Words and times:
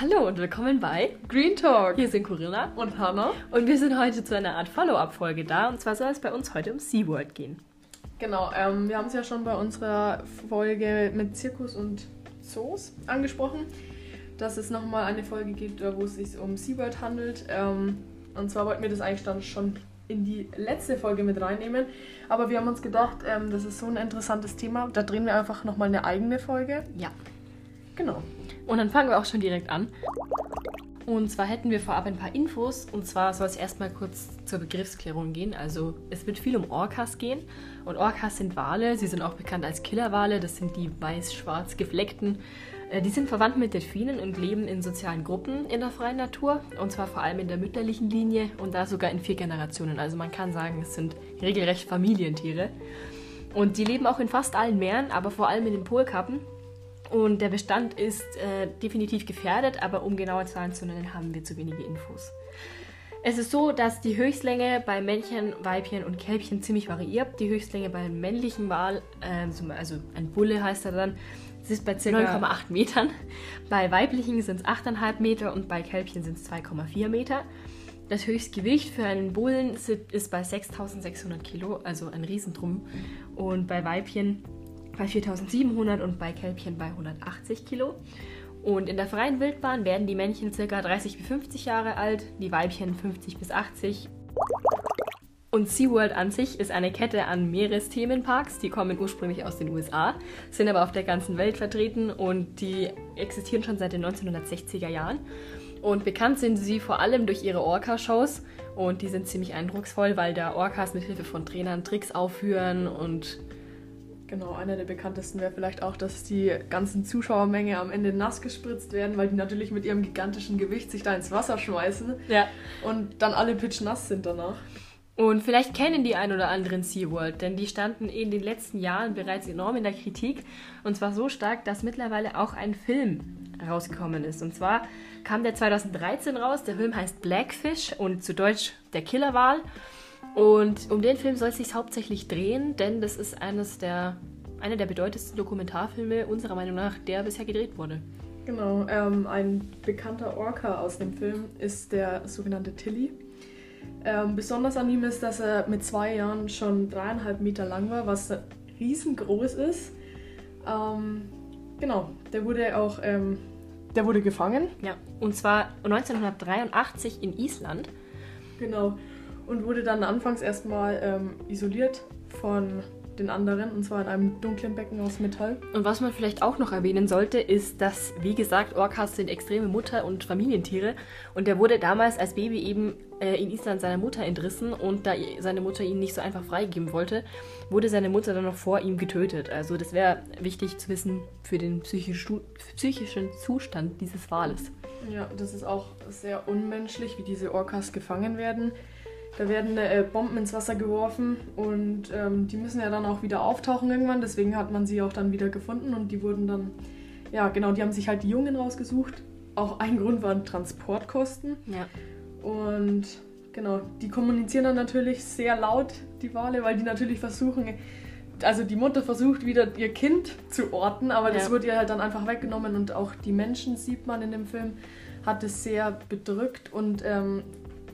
Hallo 0.00 0.26
und 0.26 0.38
willkommen 0.38 0.80
bei 0.80 1.10
Green 1.28 1.56
Talk. 1.56 1.96
Hier 1.96 2.08
sind 2.08 2.22
Corinna 2.22 2.72
und 2.74 2.96
Hannah. 2.96 3.32
Und 3.50 3.66
wir 3.66 3.76
sind 3.76 3.98
heute 3.98 4.24
zu 4.24 4.34
einer 4.34 4.56
Art 4.56 4.66
Follow-up-Folge 4.66 5.44
da. 5.44 5.68
Und 5.68 5.78
zwar 5.78 5.94
soll 5.94 6.08
es 6.08 6.18
bei 6.18 6.32
uns 6.32 6.54
heute 6.54 6.72
um 6.72 6.78
SeaWorld 6.78 7.34
gehen. 7.34 7.58
Genau, 8.18 8.50
ähm, 8.56 8.88
wir 8.88 8.96
haben 8.96 9.08
es 9.08 9.12
ja 9.12 9.22
schon 9.22 9.44
bei 9.44 9.54
unserer 9.54 10.24
Folge 10.48 11.12
mit 11.14 11.36
Zirkus 11.36 11.76
und 11.76 12.06
Zoos 12.40 12.94
angesprochen, 13.08 13.66
dass 14.38 14.56
es 14.56 14.70
nochmal 14.70 15.04
eine 15.04 15.22
Folge 15.22 15.52
gibt, 15.52 15.82
wo 15.82 16.04
es 16.04 16.14
sich 16.14 16.38
um 16.38 16.56
SeaWorld 16.56 17.02
handelt. 17.02 17.44
Ähm, 17.50 17.98
und 18.34 18.50
zwar 18.50 18.64
wollten 18.64 18.80
wir 18.80 18.88
das 18.88 19.02
eigentlich 19.02 19.24
dann 19.24 19.42
schon 19.42 19.78
in 20.08 20.24
die 20.24 20.48
letzte 20.56 20.96
Folge 20.96 21.24
mit 21.24 21.38
reinnehmen. 21.38 21.84
Aber 22.30 22.48
wir 22.48 22.56
haben 22.56 22.68
uns 22.68 22.80
gedacht, 22.80 23.18
ähm, 23.28 23.50
das 23.50 23.66
ist 23.66 23.78
so 23.78 23.84
ein 23.84 23.98
interessantes 23.98 24.56
Thema. 24.56 24.88
Da 24.94 25.02
drehen 25.02 25.26
wir 25.26 25.34
einfach 25.34 25.64
nochmal 25.64 25.88
eine 25.88 26.06
eigene 26.06 26.38
Folge. 26.38 26.84
Ja. 26.96 27.10
Genau. 27.96 28.22
Und 28.70 28.78
dann 28.78 28.88
fangen 28.88 29.08
wir 29.08 29.18
auch 29.18 29.24
schon 29.24 29.40
direkt 29.40 29.68
an. 29.68 29.88
Und 31.04 31.28
zwar 31.28 31.44
hätten 31.44 31.72
wir 31.72 31.80
vorab 31.80 32.06
ein 32.06 32.16
paar 32.16 32.36
Infos. 32.36 32.86
Und 32.92 33.04
zwar 33.04 33.34
soll 33.34 33.48
es 33.48 33.56
erstmal 33.56 33.90
kurz 33.90 34.28
zur 34.44 34.60
Begriffsklärung 34.60 35.32
gehen. 35.32 35.54
Also 35.54 35.94
es 36.08 36.24
wird 36.24 36.38
viel 36.38 36.56
um 36.56 36.70
Orcas 36.70 37.18
gehen. 37.18 37.40
Und 37.84 37.96
Orcas 37.96 38.36
sind 38.36 38.54
Wale. 38.54 38.96
Sie 38.96 39.08
sind 39.08 39.22
auch 39.22 39.34
bekannt 39.34 39.64
als 39.64 39.82
Killerwale. 39.82 40.38
Das 40.38 40.56
sind 40.56 40.76
die 40.76 40.88
weiß-schwarz 41.00 41.78
gefleckten. 41.78 42.38
Äh, 42.90 43.02
die 43.02 43.08
sind 43.08 43.28
verwandt 43.28 43.56
mit 43.56 43.74
Delfinen 43.74 44.20
und 44.20 44.38
leben 44.38 44.68
in 44.68 44.82
sozialen 44.82 45.24
Gruppen 45.24 45.66
in 45.66 45.80
der 45.80 45.90
freien 45.90 46.18
Natur. 46.18 46.60
Und 46.80 46.92
zwar 46.92 47.08
vor 47.08 47.24
allem 47.24 47.40
in 47.40 47.48
der 47.48 47.56
mütterlichen 47.56 48.08
Linie 48.08 48.50
und 48.58 48.76
da 48.76 48.86
sogar 48.86 49.10
in 49.10 49.18
vier 49.18 49.34
Generationen. 49.34 49.98
Also 49.98 50.16
man 50.16 50.30
kann 50.30 50.52
sagen, 50.52 50.82
es 50.82 50.94
sind 50.94 51.16
regelrecht 51.42 51.88
Familientiere. 51.88 52.70
Und 53.52 53.78
die 53.78 53.84
leben 53.84 54.06
auch 54.06 54.20
in 54.20 54.28
fast 54.28 54.54
allen 54.54 54.78
Meeren, 54.78 55.10
aber 55.10 55.32
vor 55.32 55.48
allem 55.48 55.66
in 55.66 55.72
den 55.72 55.82
Polkappen. 55.82 56.38
Und 57.10 57.40
der 57.42 57.48
Bestand 57.48 57.94
ist 57.94 58.22
äh, 58.36 58.68
definitiv 58.82 59.26
gefährdet, 59.26 59.82
aber 59.82 60.02
um 60.04 60.16
genaue 60.16 60.44
Zahlen 60.46 60.72
zu 60.72 60.86
nennen, 60.86 61.12
haben 61.12 61.34
wir 61.34 61.42
zu 61.42 61.56
wenige 61.56 61.82
Infos. 61.82 62.30
Es 63.22 63.36
ist 63.36 63.50
so, 63.50 63.72
dass 63.72 64.00
die 64.00 64.16
Höchstlänge 64.16 64.82
bei 64.86 65.02
Männchen, 65.02 65.54
Weibchen 65.62 66.04
und 66.04 66.18
Kälbchen 66.18 66.62
ziemlich 66.62 66.88
variiert. 66.88 67.38
Die 67.38 67.48
Höchstlänge 67.48 67.90
beim 67.90 68.20
männlichen 68.20 68.68
Wal, 68.70 69.02
äh, 69.20 69.46
also 69.76 69.96
ein 70.14 70.30
Bulle 70.30 70.62
heißt 70.62 70.86
er 70.86 70.92
dann, 70.92 71.16
ist 71.70 71.84
bei 71.84 71.94
ca. 71.94 72.00
9,8 72.00 72.70
Metern. 72.70 73.10
Bei 73.68 73.90
weiblichen 73.90 74.40
sind 74.42 74.60
es 74.60 74.64
8,5 74.64 75.20
Meter 75.20 75.52
und 75.52 75.68
bei 75.68 75.82
Kälbchen 75.82 76.22
sind 76.22 76.38
es 76.38 76.50
2,4 76.50 77.08
Meter. 77.08 77.44
Das 78.08 78.26
Höchstgewicht 78.26 78.92
für 78.92 79.04
einen 79.04 79.32
Bullen 79.32 79.76
ist 80.10 80.30
bei 80.30 80.42
6600 80.42 81.44
Kilo, 81.44 81.76
also 81.84 82.08
ein 82.08 82.24
Riesendrum. 82.24 82.86
Und 83.36 83.68
bei 83.68 83.84
Weibchen 83.84 84.42
bei 84.96 85.06
4700 85.06 86.00
und 86.00 86.18
bei 86.18 86.32
Kälbchen 86.32 86.76
bei 86.78 86.86
180 86.86 87.64
Kilo. 87.66 87.94
Und 88.62 88.88
in 88.88 88.96
der 88.96 89.06
freien 89.06 89.40
Wildbahn 89.40 89.84
werden 89.84 90.06
die 90.06 90.14
Männchen 90.14 90.52
ca. 90.52 90.82
30 90.82 91.16
bis 91.16 91.26
50 91.26 91.64
Jahre 91.64 91.96
alt, 91.96 92.24
die 92.38 92.52
Weibchen 92.52 92.94
50 92.94 93.38
bis 93.38 93.50
80. 93.50 94.08
Und 95.52 95.68
SeaWorld 95.68 96.12
an 96.12 96.30
sich 96.30 96.60
ist 96.60 96.70
eine 96.70 96.92
Kette 96.92 97.24
an 97.24 97.50
Meeresthemenparks, 97.50 98.60
die 98.60 98.70
kommen 98.70 98.96
ursprünglich 99.00 99.44
aus 99.44 99.58
den 99.58 99.70
USA, 99.70 100.14
sind 100.52 100.68
aber 100.68 100.84
auf 100.84 100.92
der 100.92 101.02
ganzen 101.02 101.38
Welt 101.38 101.56
vertreten 101.56 102.10
und 102.10 102.60
die 102.60 102.88
existieren 103.16 103.64
schon 103.64 103.76
seit 103.76 103.92
den 103.92 104.04
1960er 104.04 104.86
Jahren. 104.88 105.18
Und 105.82 106.04
bekannt 106.04 106.38
sind 106.38 106.56
sie 106.56 106.78
vor 106.78 107.00
allem 107.00 107.26
durch 107.26 107.42
ihre 107.42 107.62
Orca-Shows 107.62 108.42
und 108.76 109.02
die 109.02 109.08
sind 109.08 109.26
ziemlich 109.26 109.54
eindrucksvoll, 109.54 110.16
weil 110.16 110.34
da 110.34 110.54
Orcas 110.54 110.94
mit 110.94 111.02
Hilfe 111.02 111.24
von 111.24 111.44
Trainern 111.44 111.82
Tricks 111.82 112.12
aufführen 112.12 112.86
und 112.86 113.40
Genau, 114.30 114.52
einer 114.52 114.76
der 114.76 114.84
bekanntesten 114.84 115.40
wäre 115.40 115.50
vielleicht 115.50 115.82
auch, 115.82 115.96
dass 115.96 116.22
die 116.22 116.54
ganzen 116.68 117.04
Zuschauermenge 117.04 117.80
am 117.80 117.90
Ende 117.90 118.12
nass 118.12 118.40
gespritzt 118.40 118.92
werden, 118.92 119.16
weil 119.16 119.26
die 119.26 119.34
natürlich 119.34 119.72
mit 119.72 119.84
ihrem 119.84 120.02
gigantischen 120.02 120.56
Gewicht 120.56 120.92
sich 120.92 121.02
da 121.02 121.12
ins 121.16 121.32
Wasser 121.32 121.58
schmeißen. 121.58 122.14
Ja. 122.28 122.46
Und 122.84 123.20
dann 123.20 123.32
alle 123.32 123.56
pitschnass 123.56 124.06
sind 124.06 124.26
danach. 124.26 124.54
Und 125.16 125.42
vielleicht 125.42 125.74
kennen 125.74 126.04
die 126.04 126.14
ein 126.14 126.30
oder 126.30 126.46
anderen 126.46 126.84
SeaWorld, 126.84 127.42
denn 127.42 127.56
die 127.56 127.66
standen 127.66 128.08
in 128.08 128.30
den 128.30 128.44
letzten 128.44 128.78
Jahren 128.78 129.14
bereits 129.14 129.48
enorm 129.48 129.74
in 129.74 129.82
der 129.82 129.94
Kritik. 129.94 130.44
Und 130.84 130.96
zwar 130.96 131.12
so 131.12 131.28
stark, 131.28 131.64
dass 131.64 131.82
mittlerweile 131.82 132.38
auch 132.38 132.54
ein 132.54 132.74
Film 132.74 133.18
rausgekommen 133.68 134.22
ist. 134.22 134.42
Und 134.42 134.54
zwar 134.54 134.82
kam 135.24 135.42
der 135.42 135.56
2013 135.56 136.36
raus. 136.36 136.62
Der 136.62 136.76
Film 136.76 136.94
heißt 136.94 137.20
Blackfish 137.20 137.94
und 137.98 138.22
zu 138.22 138.32
Deutsch 138.32 138.74
Der 138.92 139.02
Killerwal. 139.02 139.56
Und 140.34 140.90
um 140.90 141.02
den 141.02 141.16
Film 141.16 141.36
soll 141.36 141.48
es 141.48 141.56
sich 141.56 141.74
hauptsächlich 141.74 142.28
drehen, 142.28 142.76
denn 142.76 143.00
das 143.00 143.16
ist 143.16 143.40
eines 143.42 143.78
der, 143.78 144.16
einer 144.60 144.76
der 144.76 144.86
bedeutendsten 144.86 145.36
Dokumentarfilme 145.36 146.26
unserer 146.26 146.54
Meinung 146.54 146.74
nach, 146.74 146.98
der 146.98 147.22
bisher 147.22 147.44
gedreht 147.44 147.76
wurde. 147.76 148.00
Genau, 148.46 148.86
ähm, 148.88 149.26
ein 149.26 149.68
bekannter 149.84 150.36
Orca 150.36 150.80
aus 150.80 150.98
dem 150.98 151.12
Film 151.12 151.44
ist 151.58 151.92
der 151.92 152.26
sogenannte 152.26 152.74
Tilly. 152.74 153.12
Ähm, 154.04 154.36
besonders 154.36 154.76
an 154.76 154.90
ihm 154.90 155.04
ist, 155.04 155.22
dass 155.22 155.40
er 155.40 155.68
mit 155.68 155.84
zwei 155.84 156.14
Jahren 156.14 156.48
schon 156.48 156.90
dreieinhalb 156.90 157.40
Meter 157.40 157.66
lang 157.66 157.90
war, 157.90 158.06
was 158.06 158.32
riesengroß 158.78 159.54
ist. 159.54 159.92
Ähm, 160.66 161.28
genau, 161.78 162.10
der 162.32 162.44
wurde 162.44 162.76
auch 162.76 162.98
ähm, 163.02 163.38
der 163.94 164.06
wurde 164.06 164.22
gefangen. 164.22 164.68
Ja, 164.82 164.96
und 165.18 165.34
zwar 165.34 165.70
1983 165.82 167.22
in 167.22 167.36
Island. 167.36 167.88
Genau 168.58 168.96
und 169.50 169.66
wurde 169.66 169.82
dann 169.82 170.04
anfangs 170.04 170.42
erstmal 170.42 171.00
ähm, 171.02 171.30
isoliert 171.48 172.02
von 172.40 172.84
den 173.20 173.30
anderen, 173.30 173.70
und 173.70 173.84
zwar 173.84 174.02
in 174.02 174.08
einem 174.08 174.40
dunklen 174.40 174.74
Becken 174.74 175.00
aus 175.00 175.20
Metall. 175.20 175.58
Und 175.72 175.84
was 175.84 176.00
man 176.00 176.12
vielleicht 176.12 176.42
auch 176.42 176.58
noch 176.58 176.72
erwähnen 176.72 177.06
sollte, 177.06 177.38
ist, 177.38 177.80
dass, 177.80 178.12
wie 178.20 178.34
gesagt, 178.34 178.76
Orcas 178.76 179.16
sind 179.16 179.28
extreme 179.28 179.68
Mutter- 179.68 180.04
und 180.04 180.24
Familientiere. 180.24 180.96
Und 181.34 181.46
der 181.46 181.58
wurde 181.58 181.78
damals 181.78 182.18
als 182.18 182.34
Baby 182.34 182.60
eben 182.60 182.94
äh, 183.20 183.40
in 183.40 183.50
Island 183.50 183.80
seiner 183.80 183.98
Mutter 183.98 184.24
entrissen. 184.24 184.72
Und 184.72 185.06
da 185.06 185.12
seine 185.38 185.60
Mutter 185.60 185.84
ihn 185.84 185.98
nicht 185.98 186.14
so 186.14 186.20
einfach 186.20 186.42
freigeben 186.42 186.92
wollte, 186.92 187.24
wurde 187.68 187.88
seine 187.88 188.08
Mutter 188.08 188.34
dann 188.34 188.44
noch 188.44 188.56
vor 188.56 188.80
ihm 188.80 188.96
getötet. 188.96 189.50
Also 189.50 189.76
das 189.76 189.92
wäre 189.92 190.22
wichtig 190.40 190.78
zu 190.78 190.88
wissen 190.88 191.20
für 191.42 191.58
den 191.58 191.80
psychischen 191.80 193.28
Zustand 193.44 194.00
dieses 194.00 194.30
Wales. 194.30 194.72
Ja, 195.08 195.28
das 195.36 195.54
ist 195.54 195.64
auch 195.64 195.86
sehr 196.08 196.48
unmenschlich, 196.48 197.18
wie 197.18 197.22
diese 197.22 197.54
Orcas 197.54 197.92
gefangen 197.92 198.36
werden. 198.36 198.72
Da 199.38 199.48
werden 199.48 199.78
äh, 199.78 200.04
Bomben 200.10 200.36
ins 200.36 200.52
Wasser 200.52 200.74
geworfen 200.74 201.36
und 201.56 202.10
ähm, 202.12 202.48
die 202.48 202.56
müssen 202.56 202.80
ja 202.80 202.90
dann 202.90 203.06
auch 203.06 203.22
wieder 203.22 203.42
auftauchen 203.42 203.90
irgendwann. 203.90 204.20
Deswegen 204.20 204.56
hat 204.56 204.70
man 204.70 204.86
sie 204.86 205.00
auch 205.02 205.12
dann 205.12 205.32
wieder 205.32 205.48
gefunden 205.48 205.94
und 205.94 206.08
die 206.08 206.22
wurden 206.22 206.46
dann, 206.46 206.70
ja 207.32 207.48
genau, 207.48 207.72
die 207.72 207.82
haben 207.82 207.92
sich 207.92 208.08
halt 208.08 208.22
die 208.22 208.28
Jungen 208.28 208.56
rausgesucht. 208.56 209.22
Auch 209.54 209.78
ein 209.78 209.98
Grund 209.98 210.22
waren 210.22 210.44
Transportkosten. 210.44 211.56
Ja. 211.66 211.86
Und 212.42 213.06
genau, 213.52 213.80
die 214.00 214.08
kommunizieren 214.08 214.64
dann 214.64 214.76
natürlich 214.76 215.24
sehr 215.24 215.56
laut, 215.56 215.94
die 216.22 216.34
Wale, 216.34 216.62
weil 216.62 216.76
die 216.76 216.82
natürlich 216.82 217.20
versuchen, 217.20 217.74
also 218.42 218.64
die 218.64 218.76
Mutter 218.76 219.02
versucht 219.02 219.44
wieder 219.44 219.76
ihr 219.76 219.92
Kind 219.92 220.32
zu 220.50 220.72
orten, 220.72 221.10
aber 221.10 221.30
das 221.30 221.46
ja. 221.46 221.50
wird 221.50 221.64
ihr 221.64 221.76
halt 221.76 221.90
dann 221.90 222.00
einfach 222.00 222.26
weggenommen 222.26 222.74
und 222.74 222.92
auch 222.92 223.14
die 223.14 223.32
Menschen 223.32 223.76
sieht 223.76 224.06
man 224.06 224.22
in 224.22 224.32
dem 224.32 224.46
Film 224.46 224.74
hat 225.24 225.44
es 225.44 225.62
sehr 225.62 225.98
bedrückt 226.08 226.72
und 226.72 227.02
ähm, 227.04 227.42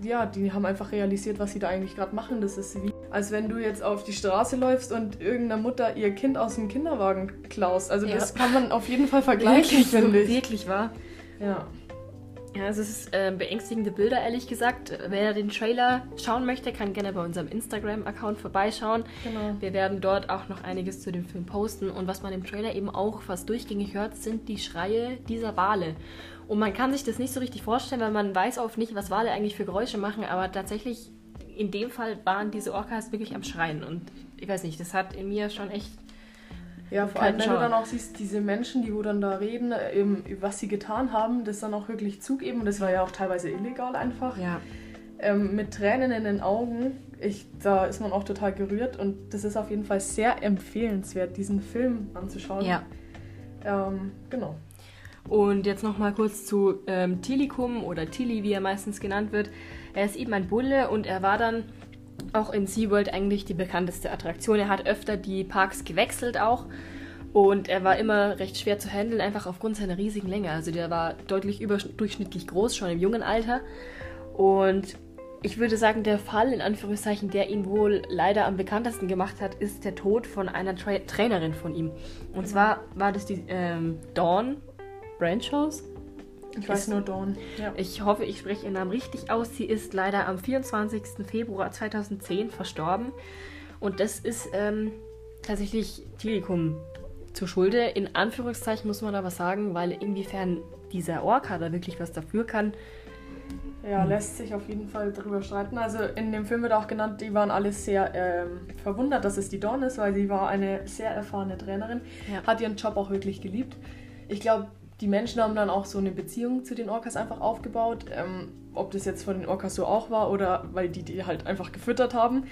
ja, 0.06 0.26
die 0.26 0.52
haben 0.52 0.64
einfach 0.64 0.92
realisiert, 0.92 1.38
was 1.38 1.52
sie 1.52 1.58
da 1.58 1.68
eigentlich 1.68 1.96
gerade 1.96 2.14
machen. 2.14 2.40
Das 2.40 2.56
ist 2.56 2.82
wie, 2.82 2.92
als 3.10 3.30
wenn 3.30 3.48
du 3.48 3.58
jetzt 3.58 3.82
auf 3.82 4.04
die 4.04 4.12
Straße 4.12 4.56
läufst 4.56 4.92
und 4.92 5.20
irgendeiner 5.20 5.60
Mutter 5.60 5.96
ihr 5.96 6.14
Kind 6.14 6.38
aus 6.38 6.54
dem 6.54 6.68
Kinderwagen 6.68 7.32
klaust. 7.48 7.90
Also 7.90 8.06
ja. 8.06 8.14
das 8.14 8.34
kann 8.34 8.52
man 8.52 8.72
auf 8.72 8.88
jeden 8.88 9.08
Fall 9.08 9.22
vergleichen, 9.22 9.84
finde 9.84 10.22
ich. 10.22 10.28
Wirklich 10.28 10.68
wahr. 10.68 10.92
Ja. 11.40 11.66
Ja, 12.56 12.64
also 12.64 12.80
es 12.80 12.88
ist 12.88 13.14
äh, 13.14 13.34
beängstigende 13.36 13.90
Bilder, 13.90 14.20
ehrlich 14.20 14.46
gesagt. 14.46 14.98
Wer 15.08 15.34
den 15.34 15.50
Trailer 15.50 16.06
schauen 16.16 16.46
möchte, 16.46 16.72
kann 16.72 16.94
gerne 16.94 17.12
bei 17.12 17.22
unserem 17.22 17.48
Instagram-Account 17.48 18.38
vorbeischauen. 18.38 19.04
Genau. 19.24 19.56
Wir 19.60 19.72
werden 19.72 20.00
dort 20.00 20.30
auch 20.30 20.48
noch 20.48 20.64
einiges 20.64 21.02
zu 21.02 21.12
dem 21.12 21.26
Film 21.26 21.44
posten. 21.44 21.90
Und 21.90 22.06
was 22.06 22.22
man 22.22 22.32
im 22.32 22.44
Trailer 22.44 22.74
eben 22.74 22.88
auch 22.88 23.20
fast 23.20 23.48
durchgängig 23.48 23.94
hört, 23.94 24.16
sind 24.16 24.48
die 24.48 24.58
Schreie 24.58 25.18
dieser 25.28 25.56
Wale. 25.56 25.96
Und 26.48 26.58
man 26.58 26.72
kann 26.72 26.92
sich 26.92 27.04
das 27.04 27.18
nicht 27.18 27.32
so 27.32 27.40
richtig 27.40 27.62
vorstellen, 27.62 28.00
weil 28.00 28.10
man 28.10 28.34
weiß 28.34 28.58
oft 28.58 28.78
nicht, 28.78 28.94
was 28.94 29.10
Wale 29.10 29.32
eigentlich 29.32 29.56
für 29.56 29.64
Geräusche 29.64 29.98
machen, 29.98 30.24
aber 30.24 30.50
tatsächlich 30.50 31.10
in 31.56 31.70
dem 31.70 31.90
Fall 31.90 32.18
waren 32.24 32.50
diese 32.50 32.72
Orcas 32.72 33.12
wirklich 33.12 33.34
am 33.34 33.42
Schreien. 33.42 33.82
Und 33.82 34.02
ich 34.38 34.48
weiß 34.48 34.62
nicht, 34.62 34.78
das 34.78 34.94
hat 34.94 35.14
in 35.14 35.28
mir 35.28 35.50
schon 35.50 35.70
echt. 35.70 35.90
Ja, 36.90 37.08
vor 37.08 37.22
allem, 37.22 37.38
wenn 37.38 37.48
du 37.48 37.54
dann 37.56 37.72
auch 37.72 37.84
siehst, 37.84 38.18
diese 38.18 38.40
Menschen, 38.40 38.82
die 38.82 38.94
wo 38.94 39.02
dann 39.02 39.20
da 39.20 39.36
reden, 39.36 39.74
eben, 39.94 40.24
was 40.40 40.60
sie 40.60 40.68
getan 40.68 41.12
haben, 41.12 41.44
das 41.44 41.60
dann 41.60 41.74
auch 41.74 41.88
wirklich 41.88 42.22
zugeben. 42.22 42.60
Und 42.60 42.66
das 42.66 42.80
war 42.80 42.90
ja 42.90 43.02
auch 43.02 43.10
teilweise 43.10 43.50
illegal 43.50 43.96
einfach. 43.96 44.38
Ja. 44.38 44.60
Ähm, 45.18 45.56
mit 45.56 45.72
Tränen 45.72 46.12
in 46.12 46.24
den 46.24 46.40
Augen. 46.40 46.92
Ich, 47.20 47.46
da 47.62 47.86
ist 47.86 48.00
man 48.00 48.12
auch 48.12 48.24
total 48.24 48.52
gerührt 48.52 48.98
und 48.98 49.32
das 49.32 49.44
ist 49.44 49.56
auf 49.56 49.70
jeden 49.70 49.84
Fall 49.84 50.00
sehr 50.00 50.42
empfehlenswert, 50.42 51.36
diesen 51.36 51.60
Film 51.60 52.10
anzuschauen. 52.14 52.64
Ja. 52.64 52.82
Ähm, 53.64 54.12
genau. 54.28 54.56
Und 55.28 55.66
jetzt 55.66 55.82
nochmal 55.82 56.12
kurz 56.12 56.46
zu 56.46 56.80
ähm, 56.86 57.20
Tilikum 57.20 57.82
oder 57.82 58.08
Tilly, 58.08 58.42
wie 58.42 58.52
er 58.52 58.60
meistens 58.60 59.00
genannt 59.00 59.32
wird. 59.32 59.50
Er 59.94 60.04
ist 60.04 60.14
eben 60.14 60.32
ein 60.34 60.46
Bulle 60.46 60.88
und 60.90 61.06
er 61.06 61.22
war 61.22 61.38
dann 61.38 61.64
auch 62.32 62.52
in 62.52 62.66
SeaWorld 62.66 63.12
eigentlich 63.12 63.44
die 63.44 63.54
bekannteste 63.54 64.10
Attraktion. 64.10 64.58
Er 64.58 64.68
hat 64.68 64.86
öfter 64.86 65.16
die 65.16 65.44
Parks 65.44 65.84
gewechselt 65.84 66.38
auch. 66.38 66.66
Und 67.32 67.68
er 67.68 67.84
war 67.84 67.98
immer 67.98 68.38
recht 68.38 68.56
schwer 68.56 68.78
zu 68.78 68.90
handeln, 68.90 69.20
einfach 69.20 69.46
aufgrund 69.46 69.76
seiner 69.76 69.98
riesigen 69.98 70.28
Länge. 70.28 70.50
Also 70.50 70.70
der 70.70 70.88
war 70.90 71.14
deutlich 71.26 71.60
überdurchschnittlich 71.60 72.46
groß, 72.46 72.74
schon 72.74 72.88
im 72.88 72.98
jungen 72.98 73.22
Alter. 73.22 73.60
Und 74.34 74.96
ich 75.42 75.58
würde 75.58 75.76
sagen, 75.76 76.02
der 76.02 76.18
Fall, 76.18 76.52
in 76.52 76.60
Anführungszeichen, 76.60 77.30
der 77.30 77.50
ihn 77.50 77.66
wohl 77.66 78.02
leider 78.08 78.46
am 78.46 78.56
bekanntesten 78.56 79.06
gemacht 79.06 79.40
hat, 79.40 79.54
ist 79.54 79.84
der 79.84 79.94
Tod 79.94 80.26
von 80.26 80.48
einer 80.48 80.76
Tra 80.76 80.98
Trainerin 81.06 81.52
von 81.52 81.74
ihm. 81.74 81.90
Und 82.32 82.42
mhm. 82.42 82.46
zwar 82.46 82.80
war 82.94 83.12
das 83.12 83.26
die 83.26 83.44
ähm, 83.48 83.98
Dawn 84.14 84.56
Branchhouse. 85.18 85.84
Ich 86.58 86.68
weiß 86.68 86.80
ist, 86.80 86.88
nur 86.88 87.00
Dawn. 87.00 87.36
Ja. 87.58 87.72
Ich 87.76 88.02
hoffe, 88.02 88.24
ich 88.24 88.38
spreche 88.38 88.64
ihren 88.64 88.74
Namen 88.74 88.90
richtig 88.90 89.30
aus. 89.30 89.56
Sie 89.56 89.64
ist 89.64 89.92
leider 89.94 90.26
am 90.26 90.38
24. 90.38 91.26
Februar 91.26 91.70
2010 91.70 92.50
verstorben. 92.50 93.12
Und 93.80 94.00
das 94.00 94.18
ist 94.18 94.48
ähm, 94.52 94.92
tatsächlich 95.42 96.02
Telekom 96.18 96.76
zu 97.32 97.46
Schulde. 97.46 97.84
In 97.84 98.14
Anführungszeichen 98.14 98.88
muss 98.88 99.02
man 99.02 99.14
aber 99.14 99.30
sagen, 99.30 99.74
weil 99.74 99.92
inwiefern 99.92 100.62
dieser 100.92 101.22
Orca 101.22 101.58
da 101.58 101.72
wirklich 101.72 102.00
was 102.00 102.12
dafür 102.12 102.44
kann. 102.44 102.72
Ja, 103.88 104.02
hm. 104.02 104.08
lässt 104.08 104.38
sich 104.38 104.54
auf 104.54 104.68
jeden 104.68 104.88
Fall 104.88 105.12
drüber 105.12 105.42
streiten. 105.42 105.78
Also 105.78 105.98
in 106.16 106.32
dem 106.32 106.46
Film 106.46 106.62
wird 106.62 106.72
auch 106.72 106.86
genannt, 106.86 107.20
die 107.20 107.32
waren 107.34 107.50
alle 107.50 107.72
sehr 107.72 108.12
ähm, 108.14 108.60
verwundert, 108.82 109.24
dass 109.24 109.36
es 109.36 109.48
die 109.48 109.60
Dawn 109.60 109.82
ist, 109.82 109.98
weil 109.98 110.14
sie 110.14 110.28
war 110.28 110.48
eine 110.48 110.86
sehr 110.86 111.10
erfahrene 111.10 111.56
Trainerin, 111.56 112.00
ja. 112.32 112.42
hat 112.46 112.60
ihren 112.60 112.76
Job 112.76 112.96
auch 112.96 113.10
wirklich 113.10 113.40
geliebt. 113.40 113.76
Ich 114.28 114.40
glaube, 114.40 114.68
die 115.00 115.08
Menschen 115.08 115.42
haben 115.42 115.54
dann 115.54 115.70
auch 115.70 115.84
so 115.84 115.98
eine 115.98 116.10
Beziehung 116.10 116.64
zu 116.64 116.74
den 116.74 116.88
Orcas 116.88 117.16
einfach 117.16 117.40
aufgebaut. 117.40 118.06
Ähm, 118.10 118.48
ob 118.74 118.90
das 118.90 119.04
jetzt 119.04 119.24
von 119.24 119.38
den 119.38 119.48
Orcas 119.48 119.74
so 119.74 119.86
auch 119.86 120.10
war 120.10 120.30
oder 120.30 120.64
weil 120.72 120.88
die 120.88 121.02
die 121.02 121.24
halt 121.24 121.46
einfach 121.46 121.72
gefüttert 121.72 122.14
haben, 122.14 122.44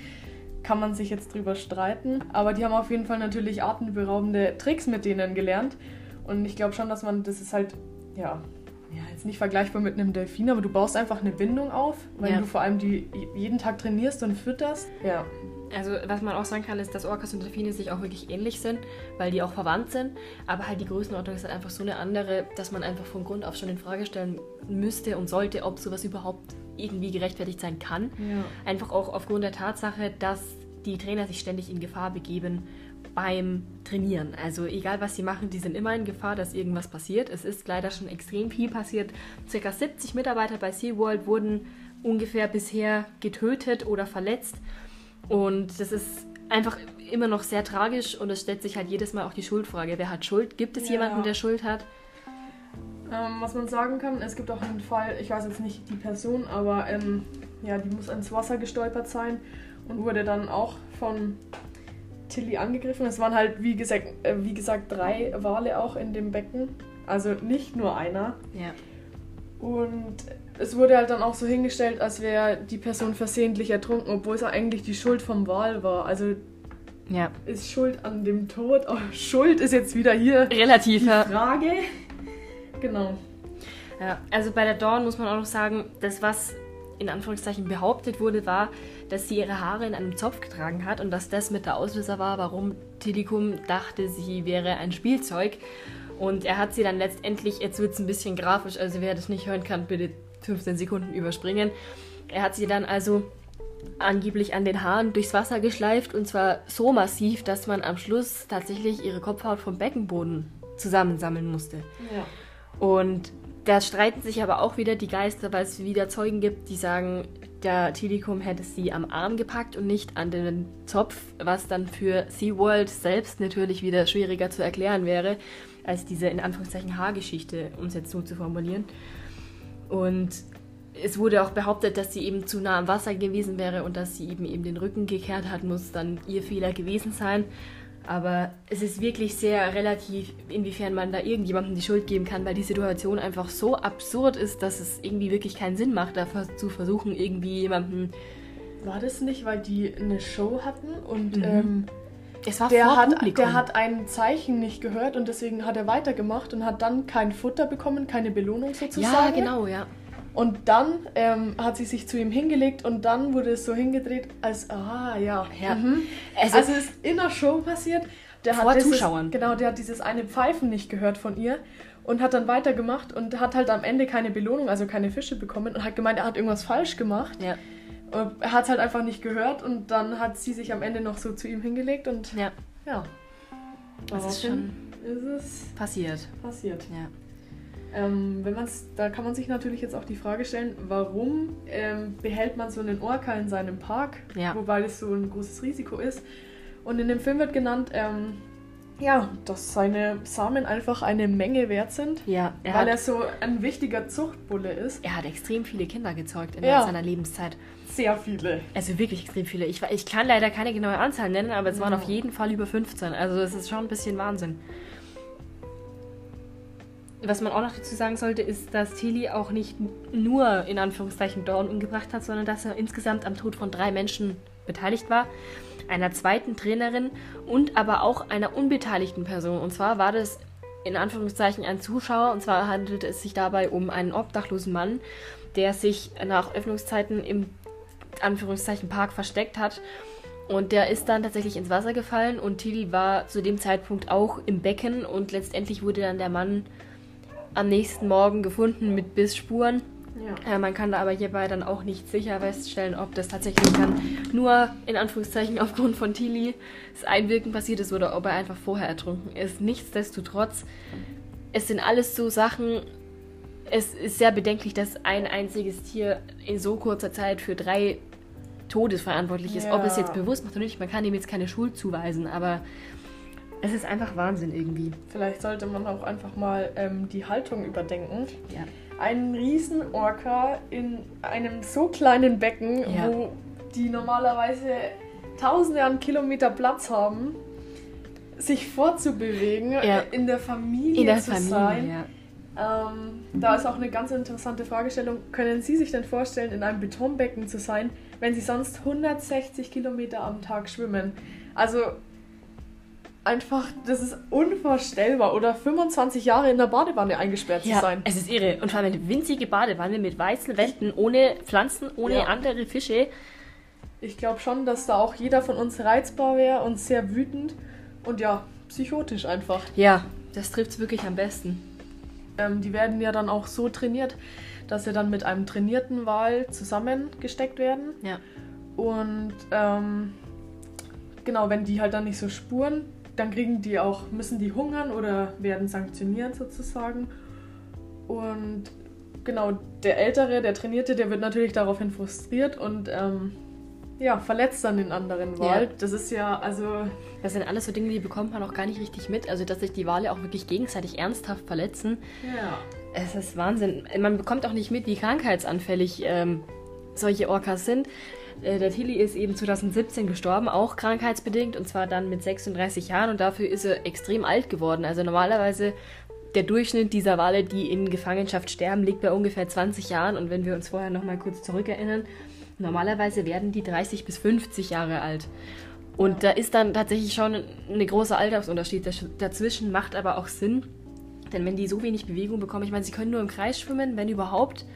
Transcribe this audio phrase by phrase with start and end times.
[0.62, 2.24] kann man sich jetzt drüber streiten.
[2.32, 5.76] Aber die haben auf jeden Fall natürlich atemberaubende Tricks mit denen gelernt.
[6.26, 7.74] Und ich glaube schon, dass man, das ist halt,
[8.16, 8.42] ja,
[8.90, 12.32] ja, jetzt nicht vergleichbar mit einem Delfin, aber du baust einfach eine Bindung auf, weil
[12.32, 12.38] ja.
[12.38, 14.88] du vor allem die jeden Tag trainierst und fütterst.
[15.04, 15.24] Ja.
[15.76, 18.60] Also was man auch sagen kann, ist, dass Orcas und Delfine sich auch wirklich ähnlich
[18.60, 18.80] sind,
[19.18, 20.16] weil die auch verwandt sind.
[20.46, 23.44] Aber halt die Größenordnung ist halt einfach so eine andere, dass man einfach von Grund
[23.44, 28.10] auf schon in Frage stellen müsste und sollte, ob sowas überhaupt irgendwie gerechtfertigt sein kann.
[28.18, 28.44] Ja.
[28.64, 30.40] Einfach auch aufgrund der Tatsache, dass
[30.84, 32.64] die Trainer sich ständig in Gefahr begeben
[33.14, 34.34] beim Trainieren.
[34.42, 37.30] Also egal was sie machen, die sind immer in Gefahr, dass irgendwas passiert.
[37.30, 39.12] Es ist leider schon extrem viel passiert.
[39.48, 41.66] Circa 70 Mitarbeiter bei SeaWorld wurden
[42.02, 44.56] ungefähr bisher getötet oder verletzt.
[45.28, 46.76] Und das ist einfach
[47.10, 49.98] immer noch sehr tragisch und es stellt sich halt jedes Mal auch die Schuldfrage.
[49.98, 50.56] Wer hat Schuld?
[50.56, 50.92] Gibt es ja.
[50.92, 51.84] jemanden, der Schuld hat?
[53.12, 55.96] Ähm, was man sagen kann, es gibt auch einen Fall, ich weiß jetzt nicht die
[55.96, 57.24] Person, aber ähm,
[57.62, 59.40] ja, die muss ins Wasser gestolpert sein
[59.88, 61.36] und wurde dann auch von
[62.28, 63.06] Tilly angegriffen.
[63.06, 66.70] Es waren halt, wie gesagt, äh, wie gesagt, drei Wale auch in dem Becken.
[67.06, 68.34] Also nicht nur einer.
[68.54, 68.72] Ja.
[69.58, 70.16] Und
[70.58, 74.42] es wurde halt dann auch so hingestellt, als wäre die Person versehentlich ertrunken, obwohl es
[74.42, 76.06] eigentlich die Schuld vom Wal war.
[76.06, 76.34] Also
[77.08, 77.30] ja.
[77.46, 78.86] ist Schuld an dem Tod.
[78.88, 81.72] Oh, Schuld ist jetzt wieder hier relativ die Frage.
[82.80, 83.16] Genau.
[84.00, 86.54] Ja, also bei der Dawn muss man auch noch sagen, das was
[86.98, 88.68] in Anführungszeichen behauptet wurde, war,
[89.08, 92.18] dass sie ihre Haare in einem Zopf getragen hat und dass das mit der Auslöser
[92.18, 95.58] war, warum Tilikum dachte, sie wäre ein Spielzeug.
[96.18, 99.28] Und er hat sie dann letztendlich, jetzt wird es ein bisschen grafisch, also wer das
[99.28, 100.10] nicht hören kann, bitte
[100.42, 101.70] 15 Sekunden überspringen.
[102.28, 103.24] Er hat sie dann also
[103.98, 108.46] angeblich an den Haaren durchs Wasser geschleift und zwar so massiv, dass man am Schluss
[108.48, 111.78] tatsächlich ihre Kopfhaut vom Beckenboden zusammensammeln musste.
[112.14, 112.26] Ja.
[112.78, 113.32] Und
[113.64, 117.26] da streiten sich aber auch wieder die Geister, weil es wieder Zeugen gibt, die sagen,
[117.62, 122.26] der Tilikum hätte sie am Arm gepackt und nicht an den Zopf, was dann für
[122.28, 125.38] SeaWorld selbst natürlich wieder schwieriger zu erklären wäre,
[125.84, 128.84] als diese in Anführungszeichen Haargeschichte, um es jetzt so zu formulieren.
[129.88, 130.30] Und
[131.02, 134.16] es wurde auch behauptet, dass sie eben zu nah am Wasser gewesen wäre und dass
[134.16, 137.44] sie eben, eben den Rücken gekehrt hat, muss dann ihr Fehler gewesen sein.
[138.06, 142.54] Aber es ist wirklich sehr relativ, inwiefern man da irgendjemandem die Schuld geben kann, weil
[142.54, 146.26] die Situation einfach so absurd ist, dass es irgendwie wirklich keinen Sinn macht, da
[146.56, 148.10] zu versuchen, irgendwie jemanden.
[148.84, 151.44] War das nicht, weil die eine Show hatten und mhm.
[151.44, 151.86] ähm,
[152.46, 156.52] es war der, hat, der hat ein Zeichen nicht gehört und deswegen hat er weitergemacht
[156.52, 159.12] und hat dann kein Futter bekommen, keine Belohnung sozusagen.
[159.12, 159.86] Ja, genau, ja.
[160.34, 164.28] Und dann ähm, hat sie sich zu ihm hingelegt und dann wurde es so hingedreht,
[164.42, 165.46] als, ah, ja.
[165.60, 165.74] ja.
[165.76, 166.02] Mhm.
[166.34, 168.02] Also, also es ist in der Show passiert.
[168.44, 169.30] Der vor hat dieses, Zuschauern.
[169.30, 171.58] Genau, der hat dieses eine Pfeifen nicht gehört von ihr
[172.02, 175.74] und hat dann weitergemacht und hat halt am Ende keine Belohnung, also keine Fische bekommen
[175.74, 177.42] und hat gemeint, er hat irgendwas falsch gemacht.
[177.42, 177.54] Ja.
[178.14, 181.18] Er hat es halt einfach nicht gehört und dann hat sie sich am Ende noch
[181.18, 182.52] so zu ihm hingelegt und ja.
[182.86, 183.04] ja.
[184.08, 184.70] Das ist schon
[185.04, 186.28] ist es passiert.
[186.42, 186.84] Passiert.
[186.90, 187.08] Ja.
[187.94, 192.16] Ähm, wenn man's, da kann man sich natürlich jetzt auch die Frage stellen, warum ähm,
[192.20, 194.54] behält man so einen Orca in seinem Park, ja.
[194.54, 196.22] wobei es so ein großes Risiko ist.
[196.82, 198.34] Und in dem Film wird genannt, ähm,
[199.00, 203.62] ja, dass seine Samen einfach eine Menge wert sind, ja, er weil er so ein
[203.62, 205.04] wichtiger Zuchtbulle ist.
[205.04, 206.82] Er hat extrem viele Kinder gezeugt in ja.
[206.84, 207.56] seiner Lebenszeit.
[207.88, 208.60] Sehr viele.
[208.74, 209.66] Also wirklich extrem viele.
[209.66, 212.66] Ich, ich kann leider keine genaue Anzahl nennen, aber es waren auf jeden Fall über
[212.66, 213.12] 15.
[213.12, 214.58] Also es ist schon ein bisschen Wahnsinn.
[217.22, 219.76] Was man auch noch dazu sagen sollte, ist, dass Tilly auch nicht
[220.12, 224.36] nur in Anführungszeichen Dorn umgebracht hat, sondern dass er insgesamt am Tod von drei Menschen
[224.66, 225.26] beteiligt war.
[225.88, 227.10] Einer zweiten Trainerin
[227.46, 229.60] und aber auch einer unbeteiligten Person.
[229.60, 230.38] Und zwar war das
[230.84, 232.32] in Anführungszeichen ein Zuschauer.
[232.32, 235.00] Und zwar handelte es sich dabei um einen obdachlosen Mann,
[235.56, 237.46] der sich nach Öffnungszeiten im
[238.20, 239.80] Anführungszeichen Park versteckt hat
[240.46, 244.40] Und der ist dann tatsächlich ins Wasser gefallen und Tilly war zu dem Zeitpunkt auch
[244.46, 246.66] im Becken und letztendlich wurde dann der Mann
[247.54, 249.82] am nächsten Morgen gefunden mit Bissspuren.
[250.16, 250.54] Ja.
[250.54, 254.00] Äh, man kann da aber hierbei dann auch nicht sicher feststellen, ob das tatsächlich dann
[254.32, 256.54] nur in Anführungszeichen aufgrund von Tilly
[256.92, 259.60] das Einwirken passiert ist oder ob er einfach vorher ertrunken ist.
[259.60, 260.64] Nichtsdestotrotz,
[261.52, 262.82] es sind alles so Sachen,
[263.70, 267.98] es ist sehr bedenklich, dass ein einziges Tier in so kurzer Zeit für drei
[268.68, 269.64] Todes verantwortlich ist.
[269.64, 269.74] Ja.
[269.74, 272.60] Ob es jetzt bewusst macht oder nicht, man kann ihm jetzt keine Schuld zuweisen, aber
[273.62, 274.92] es ist einfach Wahnsinn irgendwie.
[275.08, 278.26] Vielleicht sollte man auch einfach mal ähm, die Haltung überdenken.
[278.50, 278.64] Ja.
[278.98, 283.08] Ein Riesenorca in einem so kleinen Becken, ja.
[283.08, 283.32] wo
[283.74, 284.68] die normalerweise
[285.40, 287.34] tausende an Kilometer Platz haben,
[288.38, 290.00] sich fortzubewegen, ja.
[290.10, 291.88] in der Familie in der zu Familie, sein.
[291.88, 292.04] Ja.
[292.56, 295.18] Ähm, da ist auch eine ganz interessante Fragestellung.
[295.32, 300.20] Können Sie sich denn vorstellen, in einem Betonbecken zu sein, wenn Sie sonst 160 Kilometer
[300.20, 301.12] am Tag schwimmen?
[301.54, 301.78] Also
[303.24, 305.34] einfach, das ist unvorstellbar.
[305.34, 308.02] Oder 25 Jahre in der Badewanne eingesperrt ja, zu sein.
[308.04, 308.58] Es ist irre.
[308.60, 312.24] Und vor allem eine winzige Badewanne mit weißen Wänden, ohne Pflanzen, ohne ja.
[312.24, 313.08] andere Fische.
[314.00, 317.54] Ich glaube schon, dass da auch jeder von uns reizbar wäre und sehr wütend
[318.04, 319.62] und ja, psychotisch einfach.
[319.76, 320.04] Ja,
[320.34, 321.62] das trifft es wirklich am besten.
[322.36, 324.16] Ähm, die werden ja dann auch so trainiert,
[324.68, 327.94] dass sie dann mit einem trainierten Wal zusammengesteckt werden.
[328.02, 328.18] Ja.
[328.76, 330.12] Und ähm,
[331.24, 332.84] genau, wenn die halt dann nicht so spuren,
[333.16, 337.08] dann kriegen die auch, müssen die hungern oder werden sanktioniert sozusagen.
[338.08, 338.64] Und
[339.24, 339.52] genau,
[339.82, 343.32] der Ältere, der Trainierte, der wird natürlich daraufhin frustriert und ähm,
[343.98, 345.64] ja, verletzt dann den anderen Wal.
[345.64, 345.68] Ja.
[345.78, 346.86] Das ist ja, also.
[347.22, 349.28] Das sind alles so Dinge, die bekommt man auch gar nicht richtig mit.
[349.28, 351.98] Also, dass sich die Wale auch wirklich gegenseitig ernsthaft verletzen.
[352.24, 352.58] Ja.
[352.94, 353.88] Es ist Wahnsinn.
[353.98, 356.42] Man bekommt auch nicht mit, wie krankheitsanfällig ähm,
[356.94, 357.88] solche Orcas sind.
[358.42, 363.10] Äh, der Tilly ist eben 2017 gestorben, auch krankheitsbedingt, und zwar dann mit 36 Jahren.
[363.10, 364.84] Und dafür ist er extrem alt geworden.
[364.84, 365.72] Also, normalerweise
[366.34, 370.16] der Durchschnitt dieser Wale, die in Gefangenschaft sterben, liegt bei ungefähr 20 Jahren.
[370.16, 372.04] Und wenn wir uns vorher noch mal kurz zurückerinnern,
[372.58, 375.26] Normalerweise werden die 30 bis 50 Jahre alt.
[375.96, 378.88] Und da ist dann tatsächlich schon ein großer Altersunterschied
[379.18, 380.66] dazwischen, macht aber auch Sinn.
[381.32, 383.96] Denn wenn die so wenig Bewegung bekommen, ich meine, sie können nur im Kreis schwimmen,
[383.96, 384.66] wenn überhaupt.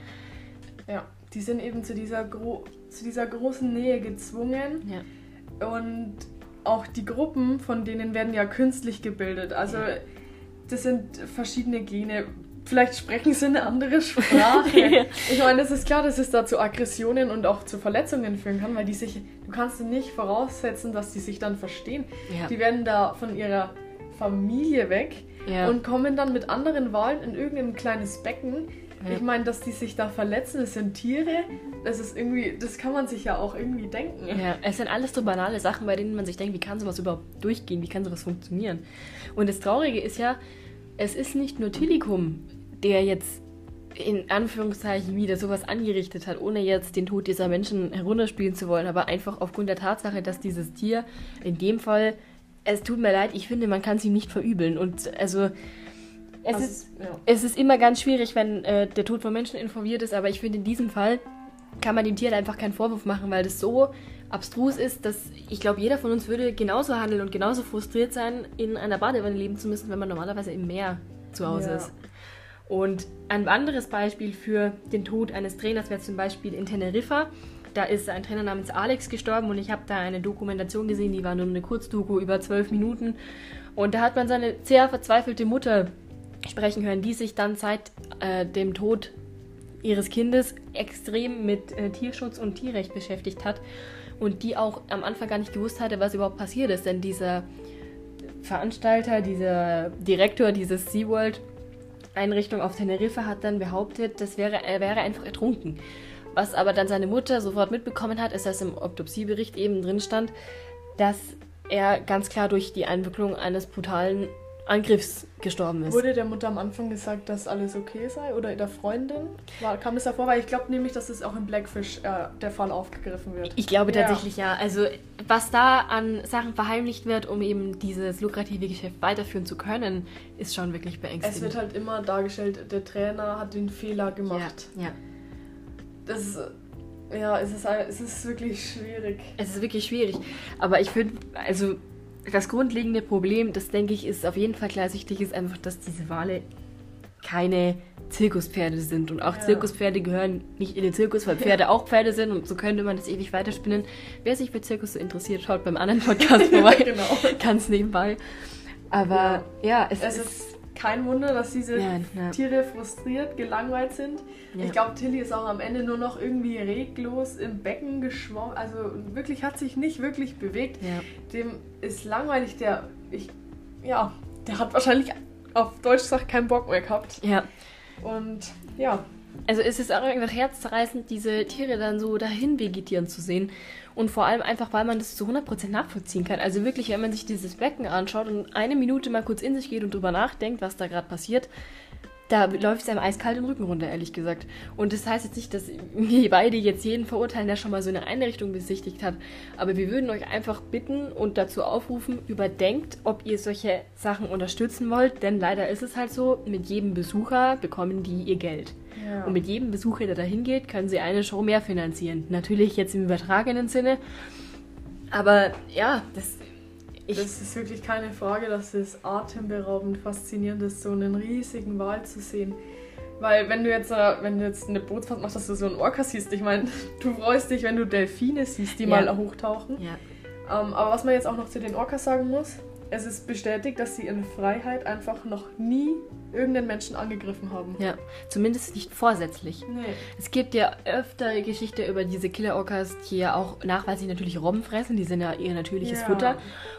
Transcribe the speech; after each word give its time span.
Ja, 0.89 1.07
die 1.35 1.41
sind 1.41 1.61
eben 1.61 1.85
zu 1.85 1.95
dieser, 1.95 2.25
Gro 2.25 2.65
zu 2.91 3.05
dieser 3.05 3.27
großen 3.27 3.73
Nähe 3.73 4.01
gezwungen. 4.01 4.83
Ja. 4.89 5.69
Und 5.69 6.15
auch 6.65 6.87
die 6.87 7.05
Gruppen 7.05 7.61
von 7.61 7.85
denen 7.85 8.15
werden 8.15 8.35
ja 8.35 8.45
künstlich 8.45 9.03
gebildet. 9.03 9.53
Also 9.53 9.79
ja. 9.79 9.97
das 10.69 10.83
sind 10.83 11.17
verschiedene 11.17 11.81
Gene 11.83 12.27
vielleicht 12.69 12.97
sprechen 12.97 13.33
sie 13.33 13.47
eine 13.47 13.65
andere 13.65 14.01
Sprache. 14.01 15.07
ich 15.31 15.39
meine, 15.39 15.63
es 15.63 15.71
ist 15.71 15.87
klar, 15.87 16.03
dass 16.03 16.19
es 16.19 16.31
da 16.31 16.45
zu 16.45 16.59
Aggressionen 16.59 17.31
und 17.31 17.47
auch 17.47 17.65
zu 17.65 17.79
Verletzungen 17.79 18.37
führen 18.37 18.61
kann, 18.61 18.75
weil 18.77 18.85
die 18.85 18.95
sich, 18.95 19.21
du 19.47 19.51
kannst 19.51 19.81
nicht 19.81 20.11
voraussetzen, 20.11 20.93
dass 20.93 21.13
die 21.13 21.21
sich 21.21 21.39
dann 21.39 21.57
verstehen. 21.57 22.05
Ja. 22.31 22.47
Die 22.47 22.59
werden 22.59 22.85
da 22.85 23.15
von 23.15 23.37
ihrer 23.37 23.71
Familie 24.19 24.91
weg 24.91 25.17
ja. 25.47 25.69
und 25.69 25.83
kommen 25.83 26.17
dann 26.17 26.33
mit 26.33 26.51
anderen 26.51 26.93
Wahlen 26.93 27.23
in 27.23 27.35
irgendein 27.35 27.75
kleines 27.75 28.23
Becken. 28.23 28.69
Ja. 29.05 29.15
Ich 29.15 29.21
meine, 29.21 29.45
dass 29.45 29.61
die 29.61 29.73
sich 29.73 29.97
da 29.97 30.09
verletzen, 30.09 30.63
es 30.63 30.75
sind 30.75 30.95
Tiere, 30.95 31.45
das 31.85 32.01
ist 32.01 32.17
irgendwie, 32.17 32.57
das 32.59 32.79
kann 32.79 32.93
man 32.93 33.07
sich 33.07 33.25
ja 33.25 33.37
auch 33.37 33.55
irgendwie 33.55 33.87
denken. 33.87 34.27
Ja, 34.27 34.57
es 34.63 34.79
sind 34.79 34.89
alles 34.89 35.15
so 35.15 35.23
banale 35.23 35.61
Sachen, 35.61 35.87
bei 35.87 35.97
denen 35.97 36.15
man 36.15 36.27
sich 36.27 36.37
denkt, 36.37 36.55
wie 36.55 36.61
kann 36.61 36.81
sowas 36.81 36.99
überhaupt 36.99 37.43
durchgehen, 37.43 37.83
wie 37.83 37.89
kann 37.89 38.05
sowas 38.05 38.25
funktionieren? 38.25 38.81
Und 39.37 39.49
das 39.49 39.61
Traurige 39.61 40.01
ist 40.01 40.19
ja, 40.19 40.37
es 40.97 41.15
ist 41.15 41.35
nicht 41.35 41.61
nur 41.61 41.71
Tilikum, 41.71 42.45
der 42.83 43.05
jetzt 43.05 43.41
in 43.95 44.31
Anführungszeichen 44.31 45.17
wieder 45.17 45.37
sowas 45.37 45.67
angerichtet 45.69 46.27
hat, 46.27 46.41
ohne 46.41 46.61
jetzt 46.61 46.97
den 46.97 47.07
Tod 47.07 47.27
dieser 47.27 47.49
Menschen 47.49 47.93
herunterspielen 47.93 48.55
zu 48.55 48.69
wollen, 48.69 48.87
aber 48.87 49.09
einfach 49.09 49.41
aufgrund 49.41 49.69
der 49.69 49.77
Tatsache, 49.77 50.23
dass 50.23 50.41
dieses 50.41 50.73
Tier 50.73 51.05
in 51.43 51.59
dem 51.59 51.81
Fall, 51.81 52.15
es 52.65 52.83
tut 52.83 52.99
mir 52.99 53.13
leid, 53.13 53.31
ich 53.33 53.49
finde, 53.49 53.67
man 53.67 53.83
kann 53.83 53.99
sie 53.99 54.11
nicht 54.11 54.31
verübeln. 54.31 54.79
Und 54.79 55.13
also 55.19 55.51
es, 56.49 56.55
also, 56.55 56.67
ist, 56.67 56.89
ja. 56.99 57.21
es 57.27 57.45
ist 57.45 57.59
immer 57.59 57.79
ganz 57.79 58.01
schwierig, 58.01 58.35
wenn 58.35 58.65
äh, 58.65 58.87
der 58.87 59.05
Tod 59.05 59.23
von 59.23 59.33
Menschen 59.33 59.59
informiert 59.59 60.03
ist, 60.03 60.15
aber 60.15 60.29
ich 60.29 60.41
finde, 60.41 60.59
in 60.59 60.65
diesem 60.65 60.91
Fall 60.91 61.21
kann 61.81 61.95
man 61.95 62.05
dem 62.05 62.17
Tier 62.17 62.35
einfach 62.35 62.57
keinen 62.57 62.73
Vorwurf 62.73 63.05
machen, 63.05 63.31
weil 63.31 63.45
das 63.45 63.61
so 63.61 63.89
abstrus 64.31 64.77
ist, 64.77 65.05
dass 65.05 65.31
ich 65.49 65.61
glaube, 65.61 65.81
jeder 65.81 65.99
von 65.99 66.11
uns 66.11 66.29
würde 66.29 66.53
genauso 66.53 66.95
handeln 66.97 67.21
und 67.21 67.33
genauso 67.33 67.63
frustriert 67.63 68.13
sein, 68.13 68.47
in 68.57 68.77
einer 68.77 68.99
Badewanne 68.99 69.37
leben 69.37 69.57
zu 69.57 69.69
müssen, 69.69 69.91
wenn 69.91 69.99
man 69.99 70.09
normalerweise 70.09 70.51
im 70.51 70.67
Meer 70.67 70.99
zu 71.33 71.47
Hause 71.47 71.71
ja. 71.71 71.77
ist. 71.77 71.93
Und 72.69 73.07
ein 73.29 73.49
anderes 73.49 73.87
Beispiel 73.87 74.33
für 74.33 74.73
den 74.93 75.05
Tod 75.05 75.33
eines 75.33 75.57
Trainers 75.57 75.89
wäre 75.89 76.01
zum 76.01 76.17
Beispiel 76.17 76.53
in 76.53 76.67
Teneriffa. 76.67 77.29
Da 77.73 77.85
ist 77.85 78.09
ein 78.09 78.23
Trainer 78.23 78.43
namens 78.43 78.71
Alex 78.71 79.09
gestorben 79.09 79.49
und 79.49 79.59
ich 79.59 79.71
habe 79.71 79.83
da 79.87 79.99
eine 79.99 80.21
Dokumentation 80.21 80.89
gesehen, 80.89 81.13
die 81.13 81.25
war 81.25 81.35
nur 81.35 81.47
eine 81.47 81.63
Kurzdoku 81.63 82.19
über 82.19 82.41
zwölf 82.41 82.71
Minuten. 82.71 83.15
Und 83.75 83.95
da 83.95 84.01
hat 84.01 84.17
man 84.17 84.29
seine 84.29 84.57
sehr 84.65 84.89
verzweifelte 84.89 85.47
Mutter 85.47 85.89
sprechen 86.47 86.85
hören, 86.85 87.03
die 87.03 87.15
sich 87.15 87.35
dann 87.35 87.57
seit 87.57 87.93
äh, 88.21 88.47
dem 88.47 88.75
Tod 88.75 89.11
ihres 89.83 90.11
Kindes 90.11 90.55
extrem 90.73 91.47
mit 91.47 91.73
äh, 91.73 91.91
Tierschutz 91.91 92.39
und 92.39 92.57
Tierrecht 92.57 92.95
beschäftigt 92.95 93.45
hat 93.45 93.61
und 94.21 94.43
die 94.43 94.57
auch 94.57 94.83
am 94.89 95.05
Anfang 95.05 95.29
gar 95.29 95.39
nicht 95.39 95.53
gewusst 95.53 95.81
hatte, 95.81 96.01
was 96.01 96.15
überhaupt 96.15 96.37
passiert 96.37 96.71
ist. 96.71 96.87
Denn 96.87 97.01
dieser 97.01 97.45
Veranstalter, 98.43 99.21
dieser 99.21 99.91
Direktor 99.91 100.53
dieses 100.53 100.93
SeaWorld 100.93 101.41
Einrichtung 102.15 102.61
auf 102.61 102.77
Teneriffa 102.77 103.27
hat 103.27 103.45
dann 103.45 103.59
behauptet, 103.59 104.21
das 104.21 104.37
wäre, 104.37 104.65
er 104.65 104.81
wäre 104.81 105.01
einfach 105.01 105.25
ertrunken. 105.25 105.79
Was 106.35 106.55
aber 106.55 106.73
dann 106.73 106.89
seine 106.89 107.07
Mutter 107.07 107.41
sofort 107.41 107.71
mitbekommen 107.71 108.21
hat, 108.21 108.33
ist, 108.33 108.47
dass 108.47 108.61
im 108.61 108.77
Autopsiebericht 108.77 109.57
eben 109.57 109.83
drin 109.83 110.01
stand, 110.01 110.33
dass 110.97 111.19
er 111.69 112.01
ganz 112.01 112.29
klar 112.29 112.49
durch 112.49 112.73
die 112.73 112.87
Einwicklung 112.87 113.37
eines 113.37 113.67
brutalen 113.67 114.29
Angriffs 114.69 115.27
gestorben 115.41 115.83
ist. 115.85 115.95
Wurde 115.95 116.13
der 116.13 116.25
Mutter 116.25 116.49
am 116.49 116.59
Anfang 116.59 116.91
gesagt, 116.91 117.29
dass 117.29 117.49
alles 117.49 117.75
okay 117.75 118.09
sei 118.09 118.35
oder 118.35 118.55
der 118.55 118.69
Freundin? 118.69 119.29
War, 119.61 119.77
kam 119.79 119.95
das 119.95 120.05
davor? 120.05 120.27
Weil 120.27 120.41
ich 120.41 120.47
glaube 120.47 120.71
nämlich, 120.71 120.93
dass 120.93 121.09
es 121.09 121.23
auch 121.23 121.35
in 121.37 121.47
Blackfish 121.47 121.99
äh, 122.03 122.29
der 122.41 122.51
Fall 122.51 122.71
aufgegriffen 122.71 123.35
wird. 123.35 123.53
Ich 123.57 123.67
glaube 123.67 123.93
ja. 123.93 124.03
tatsächlich 124.03 124.37
ja. 124.37 124.55
Also 124.55 124.85
was 125.27 125.51
da 125.51 125.81
an 125.81 126.21
Sachen 126.25 126.55
verheimlicht 126.55 127.07
wird, 127.07 127.27
um 127.27 127.41
eben 127.43 127.79
dieses 127.79 128.21
lukrative 128.21 128.69
Geschäft 128.69 129.01
weiterführen 129.01 129.47
zu 129.47 129.57
können, 129.57 130.07
ist 130.37 130.55
schon 130.55 130.73
wirklich 130.73 131.01
beängstigend. 131.01 131.37
Es 131.37 131.43
wird 131.43 131.57
halt 131.57 131.75
immer 131.75 132.03
dargestellt, 132.03 132.71
der 132.71 132.85
Trainer 132.85 133.41
hat 133.41 133.55
den 133.55 133.71
Fehler 133.71 134.13
gemacht. 134.13 134.69
Ja. 134.77 134.85
ja. 134.85 134.93
Das 136.05 136.21
ist 136.21 136.39
ja, 137.11 137.41
es 137.41 137.53
ist, 137.53 137.65
es 137.65 138.01
ist 138.01 138.27
wirklich 138.27 138.73
schwierig. 138.73 139.21
Es 139.39 139.57
ist 139.57 139.63
wirklich 139.63 139.87
schwierig. 139.87 140.17
Aber 140.59 140.81
ich 140.81 140.91
finde, 140.91 141.15
also 141.33 141.77
das 142.31 142.49
grundlegende 142.49 143.03
Problem, 143.03 143.53
das 143.53 143.69
denke 143.71 143.95
ich, 143.95 144.07
ist 144.07 144.25
auf 144.27 144.37
jeden 144.37 144.55
Fall 144.55 144.69
klar 144.69 144.89
sichtlich, 144.89 145.21
ist 145.21 145.35
einfach, 145.35 145.57
dass 145.59 145.79
diese 145.81 146.09
Wale 146.09 146.43
keine 147.25 147.77
Zirkuspferde 148.11 148.81
sind. 148.81 149.11
Und 149.11 149.21
auch 149.21 149.35
Ja. 149.37 149.41
Zirkuspferde 149.41 150.01
gehören 150.01 150.43
nicht 150.59 150.77
in 150.77 150.83
den 150.83 150.93
Zirkus, 150.95 151.27
weil 151.27 151.37
Pferde 151.37 151.69
auch 151.71 151.87
Pferde 151.87 152.13
sind 152.13 152.31
und 152.31 152.47
so 152.47 152.55
könnte 152.55 152.83
man 152.83 152.97
das 152.97 153.09
ewig 153.09 153.33
weiterspinnen. 153.33 153.85
Wer 154.25 154.37
sich 154.37 154.51
für 154.51 154.61
Zirkus 154.61 154.95
so 154.95 154.99
interessiert, 154.99 155.43
schaut 155.43 155.65
beim 155.65 155.77
anderen 155.77 156.01
Podcast 156.01 156.45
vorbei. 156.47 156.77
genau. 156.85 157.03
Ganz 157.43 157.69
nebenbei. 157.69 158.17
Aber 158.91 159.45
ja, 159.63 159.89
es, 159.91 160.03
Es 160.03 160.17
ist. 160.19 160.25
ist 160.27 160.58
kein 160.79 161.05
Wunder, 161.07 161.35
dass 161.35 161.53
diese 161.53 161.79
Ja, 161.79 162.01
ja. 162.15 162.31
Tiere 162.31 162.65
frustriert, 162.65 163.37
gelangweilt 163.37 163.93
sind. 163.93 164.21
Ja. 164.55 164.65
Ich 164.65 164.73
glaube, 164.73 164.95
Tilly 164.95 165.19
ist 165.19 165.33
auch 165.33 165.47
am 165.47 165.61
Ende 165.61 165.83
nur 165.83 165.99
noch 165.99 166.21
irgendwie 166.21 166.59
reglos 166.59 167.37
im 167.37 167.59
Becken 167.63 168.01
geschwommen. 168.01 168.57
Also 168.57 168.77
wirklich 169.15 169.43
hat 169.45 169.59
sich 169.59 169.77
nicht 169.77 170.01
wirklich 170.01 170.37
bewegt. 170.37 170.79
Dem 171.33 171.57
ist 171.81 172.05
langweilig. 172.05 172.57
Der, 172.57 172.85
ich, 173.11 173.29
ja, 173.83 174.13
der 174.47 174.59
hat 174.59 174.73
wahrscheinlich 174.73 175.13
auf 175.55 175.73
Deutsch 175.83 176.03
gesagt 176.03 176.29
keinen 176.29 176.49
Bock 176.49 176.69
mehr 176.71 176.81
gehabt. 176.81 177.21
ja. 177.25 177.45
Und 178.03 178.53
ja, 178.77 179.05
Also 179.47 179.63
es 179.63 179.79
ist 179.79 179.93
auch 179.93 180.03
einfach 180.03 180.33
herzzerreißend, 180.33 181.09
diese 181.11 181.47
Tiere 181.47 181.79
dann 181.79 181.99
so 181.99 182.19
dahin 182.19 182.59
vegetieren 182.59 183.07
zu 183.07 183.21
sehen. 183.21 183.51
Und 183.95 184.11
vor 184.11 184.27
allem 184.27 184.43
einfach, 184.43 184.73
weil 184.73 184.85
man 184.85 184.99
das 184.99 185.17
zu 185.17 185.27
100% 185.27 185.69
nachvollziehen 185.69 186.25
kann. 186.25 186.39
Also 186.39 186.65
wirklich, 186.65 186.91
wenn 186.91 187.01
man 187.01 187.13
sich 187.13 187.27
dieses 187.27 187.57
Becken 187.57 187.87
anschaut 187.87 188.29
und 188.29 188.55
eine 188.55 188.77
Minute 188.77 189.11
mal 189.11 189.25
kurz 189.25 189.43
in 189.43 189.57
sich 189.57 189.71
geht 189.71 189.83
und 189.83 189.95
drüber 189.95 190.13
nachdenkt, 190.13 190.61
was 190.61 190.77
da 190.77 190.87
gerade 190.87 191.09
passiert, 191.09 191.49
da 192.29 192.45
läuft 192.47 192.83
es 192.83 192.89
einem 192.89 192.99
eiskalt 192.99 193.37
den 193.37 193.45
Rücken 193.45 193.65
runter, 193.65 193.89
ehrlich 193.89 194.13
gesagt. 194.13 194.47
Und 194.77 194.93
das 194.93 195.07
heißt 195.07 195.25
jetzt 195.25 195.37
nicht, 195.37 195.55
dass 195.55 195.65
wir 195.95 196.31
beide 196.31 196.57
jetzt 196.57 196.85
jeden 196.85 197.07
verurteilen, 197.07 197.47
der 197.47 197.57
schon 197.57 197.71
mal 197.71 197.83
so 197.83 197.89
eine 197.89 198.07
Einrichtung 198.07 198.53
besichtigt 198.53 199.03
hat. 199.03 199.15
Aber 199.57 199.77
wir 199.77 199.91
würden 199.91 200.11
euch 200.11 200.27
einfach 200.27 200.61
bitten 200.61 201.11
und 201.11 201.39
dazu 201.39 201.63
aufrufen, 201.63 202.19
überdenkt, 202.27 202.99
ob 203.05 203.25
ihr 203.25 203.39
solche 203.39 203.81
Sachen 203.95 204.27
unterstützen 204.27 204.91
wollt. 204.91 205.23
Denn 205.23 205.41
leider 205.41 205.69
ist 205.69 205.83
es 205.83 205.97
halt 205.97 206.13
so, 206.13 206.43
mit 206.47 206.67
jedem 206.67 206.95
Besucher 206.95 207.57
bekommen 207.57 208.03
die 208.03 208.25
ihr 208.25 208.37
Geld. 208.37 208.75
Ja. 209.07 209.25
Und 209.25 209.33
mit 209.33 209.47
jedem 209.47 209.71
Besucher, 209.71 210.07
der 210.07 210.15
da 210.15 210.23
hingeht, 210.23 210.69
können 210.69 210.89
sie 210.89 210.99
eine 210.99 211.25
Show 211.25 211.43
mehr 211.43 211.61
finanzieren. 211.61 212.25
Natürlich 212.29 212.77
jetzt 212.77 212.95
im 212.95 213.05
übertragenen 213.05 213.69
Sinne. 213.69 213.99
Aber 215.11 215.53
ja, 215.75 216.03
das. 216.15 216.37
Ich, 217.09 217.17
das 217.17 217.41
ist 217.41 217.57
wirklich 217.57 217.83
keine 217.83 218.13
Frage, 218.13 218.49
dass 218.49 218.75
es 218.75 219.03
atemberaubend 219.03 219.97
faszinierend 219.99 220.63
ist, 220.63 220.83
so 220.83 220.91
einen 220.93 221.15
riesigen 221.15 221.79
Wal 221.79 222.05
zu 222.05 222.21
sehen. 222.21 222.55
Weil 223.19 223.49
wenn 223.49 223.65
du 223.65 223.71
jetzt, 223.71 223.91
äh, 223.91 224.15
wenn 224.21 224.39
du 224.39 224.45
jetzt 224.45 224.69
eine 224.69 224.79
Bootsfahrt 224.79 225.21
machst, 225.21 225.35
dass 225.35 225.47
du 225.47 225.55
so 225.55 225.67
einen 225.67 225.77
Orca 225.77 226.05
siehst, 226.05 226.33
ich 226.33 226.43
meine, 226.43 226.65
du 227.03 227.15
freust 227.15 227.51
dich, 227.51 227.63
wenn 227.63 227.77
du 227.77 227.87
Delfine 227.87 228.45
siehst, 228.47 228.79
die 228.79 228.85
Ja. 228.85 228.91
mal 228.91 229.17
hochtauchen. 229.17 229.81
ja, 229.81 229.95
Ähm, 230.51 230.73
aber 230.75 230.91
was 230.91 231.05
man 231.05 231.15
jetzt 231.15 231.27
auch 231.27 231.37
noch 231.37 231.49
zu 231.49 231.59
den 231.61 231.75
Orcas 231.75 232.05
sagen 232.05 232.29
muss, 232.29 232.57
es 232.91 233.07
ist 233.07 233.27
bestätigt, 233.27 233.79
dass 233.79 233.97
sie 233.97 234.07
in 234.07 234.25
Freiheit 234.25 234.87
einfach 234.87 235.25
noch 235.25 235.45
nie 235.59 235.91
irgendeinen 236.33 236.67
Menschen 236.67 236.97
angegriffen 236.97 237.53
haben. 237.53 237.77
ja, 237.79 237.95
zumindest 238.29 238.75
nicht 238.75 238.93
vorsätzlich. 238.93 239.65
Nee. 239.69 239.83
Es 240.19 240.31
gibt 240.31 240.55
ja 240.55 240.73
öfter 240.85 241.41
Geschichte 241.43 241.87
über 241.87 242.05
diese 242.05 242.29
Killer-Orcas, 242.29 242.97
die 243.11 243.19
ja 243.19 243.35
auch 243.35 243.63
nachweislich 243.65 244.09
natürlich 244.09 244.41
Robben 244.41 244.63
fressen. 244.63 244.97
Die 244.97 245.05
sind 245.05 245.21
ja 245.21 245.33
ihr 245.35 245.55
natürliches 245.55 246.01
Ja. 246.03 246.07
Futter. 246.07 246.37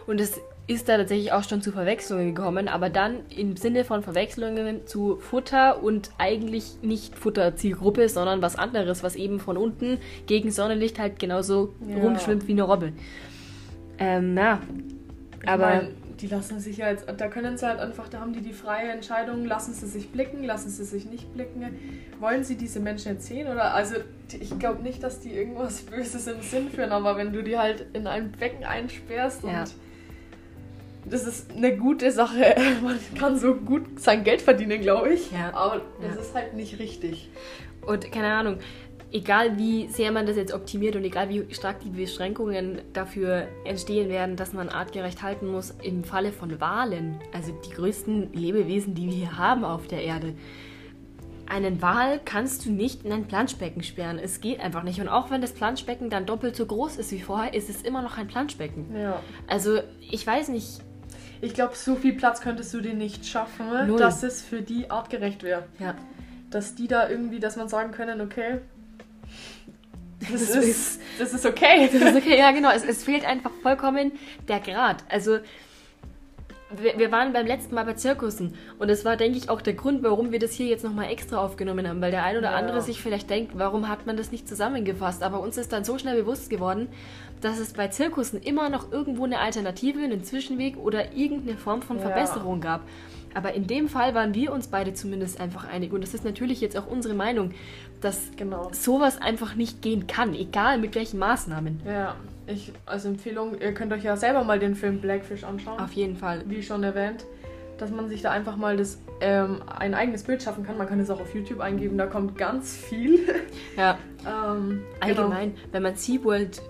Und 0.08 0.22
es 0.22 0.40
ist 0.68 0.88
da 0.88 0.98
tatsächlich 0.98 1.32
auch 1.32 1.44
schon 1.44 1.64
zu 1.64 1.72
Verwechslungen 1.72 2.36
gekommen, 2.36 2.68
aber 2.68 2.92
dann 2.92 3.22
im 3.36 3.58
Sinne 3.58 3.84
von 3.86 4.04
Verwechslungen 4.04 4.86
zu 4.86 5.18
Futter 5.18 5.82
und 5.82 6.12
eigentlich 6.20 6.74
nicht 6.84 7.18
Futterzielgruppe, 7.18 8.08
sondern 8.08 8.44
was 8.44 8.56
anderes, 8.56 9.02
was 9.02 9.16
eben 9.16 9.40
von 9.40 9.58
unten 9.58 9.98
gegen 10.28 10.52
Sonnenlicht 10.52 11.00
halt 11.00 11.18
genauso 11.18 11.74
Ja. 11.88 11.98
rumschwimmt 11.98 12.48
wie 12.48 12.52
eine 12.52 12.64
Robbe. 12.64 12.94
Ähm, 13.98 14.34
Ich 15.42 15.48
Aber 15.50 15.68
mein, 15.68 15.92
die 16.20 16.28
lassen 16.28 16.60
sich 16.60 16.78
ja 16.78 16.90
jetzt, 16.90 17.06
da 17.18 17.28
können 17.28 17.58
sie 17.58 17.66
halt 17.66 17.80
einfach, 17.80 18.10
da 18.10 18.20
haben 18.20 18.34
die 18.34 18.42
die 18.42 18.52
freie 18.54 18.90
Entscheidung, 18.90 19.46
lassen 19.46 19.74
sie 19.74 19.88
sich 19.88 20.12
blicken, 20.12 20.44
lassen 20.44 20.70
sie 20.70 20.84
sich 20.84 21.06
nicht 21.06 21.34
blicken. 21.34 21.66
Wollen 22.20 22.44
sie 22.44 22.56
diese 22.58 22.80
Menschen 22.82 23.14
jetzt 23.14 23.26
sehen 23.28 23.48
oder, 23.48 23.74
also 23.74 23.96
ich 24.38 24.60
glaube 24.60 24.84
nicht, 24.84 25.02
dass 25.02 25.20
die 25.22 25.32
irgendwas 25.34 25.82
Böses 25.90 26.28
im 26.28 26.42
Sinn 26.42 26.70
führen, 26.70 26.92
aber 26.92 27.16
wenn 27.18 27.32
du 27.32 27.42
die 27.42 27.58
halt 27.58 27.86
in 27.94 28.06
ein 28.08 28.32
Becken 28.34 28.66
einsperrst 28.66 29.44
Ja. 29.44 29.62
und 29.62 29.74
das 31.06 31.26
ist 31.26 31.52
eine 31.56 31.76
gute 31.78 32.12
Sache, 32.12 32.56
man 32.84 33.00
kann 33.18 33.40
so 33.40 33.56
gut 33.56 34.00
sein 34.00 34.24
Geld 34.26 34.42
verdienen, 34.42 34.82
glaube 34.82 35.14
ich, 35.14 35.32
Ja. 35.32 35.54
aber 35.54 35.82
das 36.02 36.16
Ja. 36.16 36.22
ist 36.22 36.36
halt 36.36 36.54
nicht 36.54 36.80
richtig. 36.80 37.30
Und 37.88 38.12
keine 38.12 38.28
Ahnung, 38.34 38.58
egal 39.12 39.58
wie 39.58 39.88
sehr 39.88 40.12
man 40.12 40.26
das 40.26 40.36
jetzt 40.36 40.54
optimiert 40.54 40.96
und 40.96 41.04
egal 41.04 41.30
wie 41.30 41.54
stark 41.54 41.80
die 41.80 41.90
Beschränkungen 41.90 42.82
dafür 42.94 43.48
entstehen 43.66 44.10
werden, 44.10 44.36
dass 44.36 44.54
man 44.54 44.70
artgerecht 44.70 45.24
halten 45.24 45.48
muss, 45.48 45.74
im 45.82 46.04
Falle 46.04 46.32
von 46.32 46.60
Walen, 46.60 47.20
also 47.34 47.52
die 47.66 47.72
größten 47.72 48.34
Lebewesen, 48.34 48.94
die 48.94 49.08
wir 49.08 49.14
hier 49.14 49.38
haben 49.38 49.64
auf 49.64 49.88
der 49.88 50.04
Erde, 50.04 50.34
einen 51.48 51.82
Wal 51.82 52.22
kannst 52.24 52.66
du 52.66 52.72
nicht 52.72 53.04
in 53.06 53.12
ein 53.12 53.26
Planschbecken 53.26 53.82
sperren. 53.82 54.20
Es 54.20 54.40
geht 54.40 54.60
einfach 54.60 54.84
nicht. 54.84 55.02
Und 55.02 55.08
auch 55.08 55.32
wenn 55.32 55.42
das 55.42 55.52
Planschbecken 55.52 56.12
dann 56.12 56.28
doppelt 56.28 56.56
so 56.56 56.66
groß 56.66 56.98
ist 56.98 57.12
wie 57.12 57.20
vorher, 57.20 57.56
ist 57.56 57.70
es 57.70 57.82
immer 57.82 58.04
noch 58.04 58.20
ein 58.20 58.28
Planschbecken. 58.28 58.96
Ja. 58.96 59.20
Also 59.48 59.80
ich 60.00 60.26
weiß 60.26 60.50
nicht. 60.50 60.82
Ich 61.42 61.56
glaube, 61.56 61.76
so 61.76 61.96
viel 61.96 62.14
Platz 62.14 62.42
könntest 62.42 62.72
du 62.74 62.82
dir 62.82 62.94
nicht 62.94 63.26
schaffen, 63.26 63.88
Null. 63.88 63.98
dass 63.98 64.22
es 64.22 64.44
für 64.44 64.62
die 64.62 64.92
artgerecht 64.92 65.42
wäre. 65.42 65.64
Ja, 65.80 65.96
dass 66.52 66.76
die 66.76 66.88
da 66.88 67.10
irgendwie, 67.10 67.40
dass 67.40 67.56
man 67.56 67.68
sagen 67.68 67.92
können, 67.92 68.22
okay, 68.22 68.60
das, 70.20 70.30
Das 70.48 70.56
ist, 70.64 71.00
das 71.18 71.34
ist 71.34 71.46
okay. 71.46 71.90
Das 71.92 72.02
ist 72.02 72.16
okay, 72.18 72.38
ja 72.38 72.52
genau. 72.52 72.72
Es, 72.72 72.84
es 72.84 73.04
fehlt 73.04 73.26
einfach 73.26 73.52
vollkommen 73.62 74.12
der 74.48 74.60
Grad. 74.60 75.04
Also 75.10 75.40
wir, 76.82 77.00
wir 77.00 77.12
waren 77.12 77.34
beim 77.34 77.48
letzten 77.48 77.74
Mal 77.74 77.84
bei 77.86 77.94
Zirkussen 77.94 78.54
und 78.78 78.90
das 78.90 79.04
war, 79.04 79.18
denke 79.18 79.38
ich, 79.40 79.50
auch 79.50 79.60
der 79.62 79.74
Grund, 79.74 80.04
warum 80.04 80.32
wir 80.32 80.38
das 80.38 80.52
hier 80.54 80.68
jetzt 80.68 80.84
nochmal 80.84 81.10
extra 81.12 81.38
aufgenommen 81.38 81.88
haben, 81.88 82.00
weil 82.00 82.12
der 82.12 82.24
ein 82.24 82.38
oder 82.38 82.52
Ja. 82.52 82.58
andere 82.58 82.82
sich 82.82 83.02
vielleicht 83.02 83.30
denkt, 83.30 83.54
warum 83.58 83.90
hat 83.90 84.06
man 84.06 84.18
das 84.18 84.32
nicht 84.32 84.48
zusammengefasst? 84.48 85.24
Aber 85.24 85.40
uns 85.40 85.58
ist 85.58 85.74
dann 85.74 85.84
so 85.84 85.98
schnell 85.98 86.16
bewusst 86.22 86.50
geworden, 86.52 86.88
dass 87.42 87.58
es 87.58 87.74
bei 87.74 87.88
Zirkussen 87.88 88.40
immer 88.42 88.70
noch 88.70 88.92
irgendwo 88.92 89.24
eine 89.24 89.40
Alternative, 89.40 90.00
einen 90.00 90.24
Zwischenweg 90.24 90.78
oder 90.78 91.14
irgendeine 91.14 91.58
Form 91.58 91.82
von 91.82 91.98
Ja. 91.98 92.04
Verbesserung 92.04 92.62
gab. 92.62 92.82
Aber 93.34 93.54
in 93.54 93.68
dem 93.68 93.88
Fall 93.90 94.14
waren 94.16 94.34
wir 94.34 94.52
uns 94.52 94.68
beide 94.68 94.94
zumindest 94.94 95.40
einfach 95.40 95.68
einig 95.68 95.94
und 95.94 96.02
das 96.02 96.14
ist 96.14 96.26
natürlich 96.26 96.62
jetzt 96.62 96.78
auch 96.78 96.88
unsere 96.88 97.14
Meinung, 97.14 97.52
dass 98.02 98.32
Genau. 98.38 98.70
sowas 98.72 99.22
einfach 99.22 99.56
nicht 99.56 99.82
gehen 99.82 100.08
kann, 100.08 100.34
egal 100.34 100.78
mit 100.78 100.96
welchen 100.96 101.20
Maßnahmen. 101.20 101.82
Ja, 101.86 102.16
ich, 102.48 102.72
als 102.86 103.06
Empfehlung, 103.06 103.60
ihr 103.60 103.74
könnt 103.74 103.94
euch 103.94 104.04
ja 104.04 104.16
selber 104.18 104.44
mal 104.44 104.58
den 104.60 104.76
Film 104.76 105.00
Blackfish 105.00 105.44
anschauen, 105.44 105.80
Auf 105.80 105.92
jeden 105.94 106.16
Fall. 106.16 106.44
wie 106.48 106.64
schon 106.64 106.82
erwähnt, 106.84 107.26
dass 107.78 107.92
man 107.92 108.10
sich 108.10 108.22
da 108.22 108.32
einfach 108.32 108.56
mal 108.58 108.76
das, 108.78 109.00
ähm, 109.22 109.62
ein 109.68 109.94
eigenes 109.94 110.24
Bild 110.24 110.42
schaffen 110.42 110.66
kann. 110.66 110.78
Man 110.78 110.88
kann 110.88 111.00
es 111.00 111.10
auch 111.10 111.20
auf 111.22 111.34
YouTube 111.36 111.60
eingeben, 111.60 111.98
da 111.98 112.08
kommt 112.08 112.38
ganz 112.38 112.76
viel. 112.76 113.20
Ja, 113.78 113.98
ähm, 114.54 114.82
allgemein, 115.00 115.56
wenn 115.72 115.84
man 115.84 115.96
SeaWorld 115.96 116.62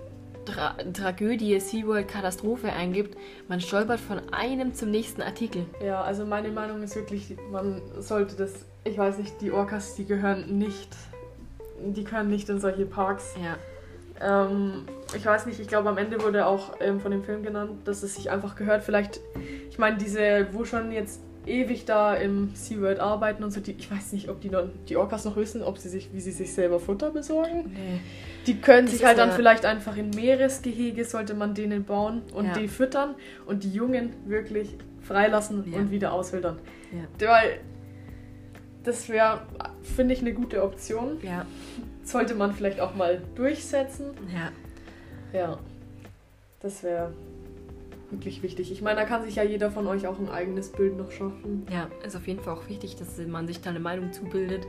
Tra 0.51 0.75
Tragödie, 0.93 1.59
SeaWorld 1.59 2.07
Katastrophe 2.07 2.71
eingibt, 2.71 3.17
man 3.47 3.61
stolpert 3.61 3.99
von 3.99 4.21
einem 4.31 4.73
zum 4.73 4.91
nächsten 4.91 5.21
Artikel. 5.21 5.65
Ja, 5.83 6.01
also 6.01 6.25
meine 6.25 6.49
Meinung 6.49 6.83
ist 6.83 6.95
wirklich, 6.95 7.35
man 7.51 7.81
sollte 7.99 8.35
das, 8.35 8.65
ich 8.83 8.97
weiß 8.97 9.17
nicht, 9.17 9.41
die 9.41 9.51
Orcas, 9.51 9.95
die 9.95 10.05
gehören 10.05 10.57
nicht, 10.57 10.89
die 11.79 12.03
gehören 12.03 12.29
nicht 12.29 12.49
in 12.49 12.59
solche 12.59 12.85
Parks. 12.85 13.35
Ja. 13.41 13.57
Ähm, 14.21 14.85
ich 15.15 15.25
weiß 15.25 15.45
nicht, 15.45 15.59
ich 15.59 15.67
glaube 15.67 15.89
am 15.89 15.97
Ende 15.97 16.21
wurde 16.21 16.45
auch 16.45 16.75
ähm, 16.79 16.99
von 16.99 17.11
dem 17.11 17.23
Film 17.23 17.43
genannt, 17.43 17.71
dass 17.85 18.03
es 18.03 18.15
sich 18.15 18.29
einfach 18.29 18.55
gehört. 18.55 18.83
Vielleicht, 18.83 19.19
ich 19.69 19.77
meine, 19.77 19.97
diese, 19.97 20.47
wo 20.51 20.65
schon 20.65 20.91
jetzt 20.91 21.21
ewig 21.45 21.85
da 21.85 22.13
im 22.15 22.53
SeaWorld 22.53 22.99
arbeiten 22.99 23.43
und 23.43 23.51
so, 23.51 23.59
die, 23.61 23.71
ich 23.71 23.89
weiß 23.91 24.13
nicht, 24.13 24.29
ob 24.29 24.41
die, 24.41 24.49
noch, 24.49 24.65
die 24.87 24.97
Orcas 24.97 25.25
noch 25.25 25.35
wissen, 25.35 25.61
ob 25.63 25.77
sie 25.77 25.89
sich, 25.89 26.13
wie 26.13 26.19
sie 26.19 26.31
sich 26.31 26.53
selber 26.53 26.79
Futter 26.79 27.11
besorgen. 27.11 27.71
Nee. 27.73 27.99
Die 28.45 28.59
können 28.59 28.85
Das 28.87 28.95
sich 28.95 29.05
halt 29.05 29.17
dann 29.17 29.31
vielleicht 29.31 29.65
einfach 29.65 29.95
in 29.97 30.09
Meeresgehege, 30.11 31.05
sollte 31.05 31.33
man 31.33 31.53
denen 31.53 31.83
bauen 31.85 32.21
und 32.33 32.45
Ja. 32.47 32.53
die 32.53 32.67
füttern 32.67 33.15
und 33.45 33.63
die 33.63 33.71
Jungen 33.71 34.13
wirklich 34.25 34.75
freilassen 35.01 35.63
Ja. 35.71 35.77
und 35.79 35.91
wieder 35.91 36.13
auswildern. 36.13 36.59
Ja. 37.19 37.27
Weil 37.29 37.59
das 38.83 39.09
wäre, 39.09 39.41
finde 39.83 40.13
ich, 40.13 40.21
eine 40.21 40.33
gute 40.33 40.63
Option. 40.63 41.17
Ja. 41.21 41.45
Sollte 42.03 42.33
man 42.35 42.53
vielleicht 42.53 42.79
auch 42.79 42.95
mal 42.95 43.21
durchsetzen. 43.35 44.07
Ja. 44.33 44.51
Ja, 45.37 45.59
das 46.61 46.81
wäre 46.83 47.13
wirklich 48.11 48.43
wichtig. 48.43 48.71
Ich 48.71 48.81
meine, 48.81 48.99
da 48.99 49.05
kann 49.05 49.23
sich 49.23 49.35
ja 49.35 49.43
jeder 49.43 49.71
von 49.71 49.87
euch 49.87 50.07
auch 50.07 50.19
ein 50.19 50.29
eigenes 50.29 50.69
Bild 50.69 50.97
noch 50.97 51.11
schaffen. 51.11 51.65
Ja, 51.71 51.89
ist 52.05 52.15
auf 52.15 52.27
jeden 52.27 52.41
Fall 52.41 52.53
auch 52.53 52.67
wichtig, 52.67 52.95
dass 52.95 53.17
man 53.27 53.47
sich 53.47 53.61
da 53.61 53.69
eine 53.69 53.79
Meinung 53.79 54.11
zubildet, 54.11 54.65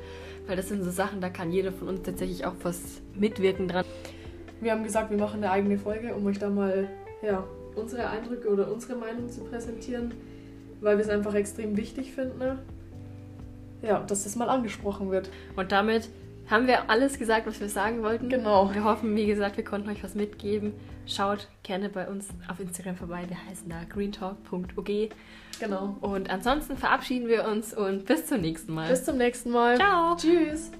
weil 0.46 0.56
das 0.56 0.68
sind 0.68 0.82
so 0.84 0.90
Sachen, 0.90 1.20
da 1.20 1.28
kann 1.28 1.52
jeder 1.52 1.72
von 1.72 1.88
uns 1.88 2.02
tatsächlich 2.02 2.44
auch 2.44 2.54
was 2.62 3.00
mitwirken 3.14 3.68
dran. 3.68 3.84
Wir 4.60 4.72
haben 4.72 4.84
gesagt, 4.84 5.10
wir 5.10 5.18
machen 5.18 5.42
eine 5.42 5.52
eigene 5.52 5.78
Folge, 5.78 6.14
um 6.14 6.26
euch 6.26 6.38
da 6.38 6.50
mal 6.50 6.88
ja, 7.22 7.44
unsere 7.74 8.08
Eindrücke 8.08 8.48
oder 8.48 8.70
unsere 8.70 8.96
Meinung 8.96 9.30
zu 9.30 9.42
präsentieren, 9.44 10.12
weil 10.80 10.98
wir 10.98 11.04
es 11.04 11.10
einfach 11.10 11.34
extrem 11.34 11.76
wichtig 11.76 12.12
finden. 12.12 12.38
Ne? 12.38 12.58
Ja, 13.82 14.00
dass 14.00 14.24
das 14.24 14.36
mal 14.36 14.48
angesprochen 14.48 15.10
wird. 15.10 15.30
Und 15.56 15.72
damit 15.72 16.10
haben 16.50 16.66
wir 16.66 16.90
alles 16.90 17.18
gesagt, 17.18 17.46
was 17.46 17.60
wir 17.60 17.68
sagen 17.68 18.02
wollten. 18.02 18.28
Genau. 18.28 18.74
Wir 18.74 18.84
hoffen, 18.84 19.14
wie 19.14 19.26
gesagt, 19.26 19.56
wir 19.56 19.64
konnten 19.64 19.88
euch 19.88 20.02
was 20.02 20.14
mitgeben. 20.14 20.74
Schaut 21.06 21.48
gerne 21.62 21.88
bei 21.88 22.08
uns 22.08 22.28
auf 22.48 22.60
Instagram 22.60 22.96
vorbei. 22.96 23.24
Wir 23.28 23.36
heißen 23.48 23.68
da 23.68 23.84
greentalk.og. 23.88 25.10
Genau. 25.60 25.96
Und 26.00 26.30
ansonsten 26.30 26.76
verabschieden 26.76 27.28
wir 27.28 27.46
uns 27.46 27.74
und 27.74 28.06
bis 28.06 28.26
zum 28.26 28.40
nächsten 28.40 28.74
Mal. 28.74 28.88
Bis 28.88 29.04
zum 29.04 29.16
nächsten 29.16 29.50
Mal. 29.50 29.76
Ciao. 29.76 30.16
Tschüss. 30.16 30.72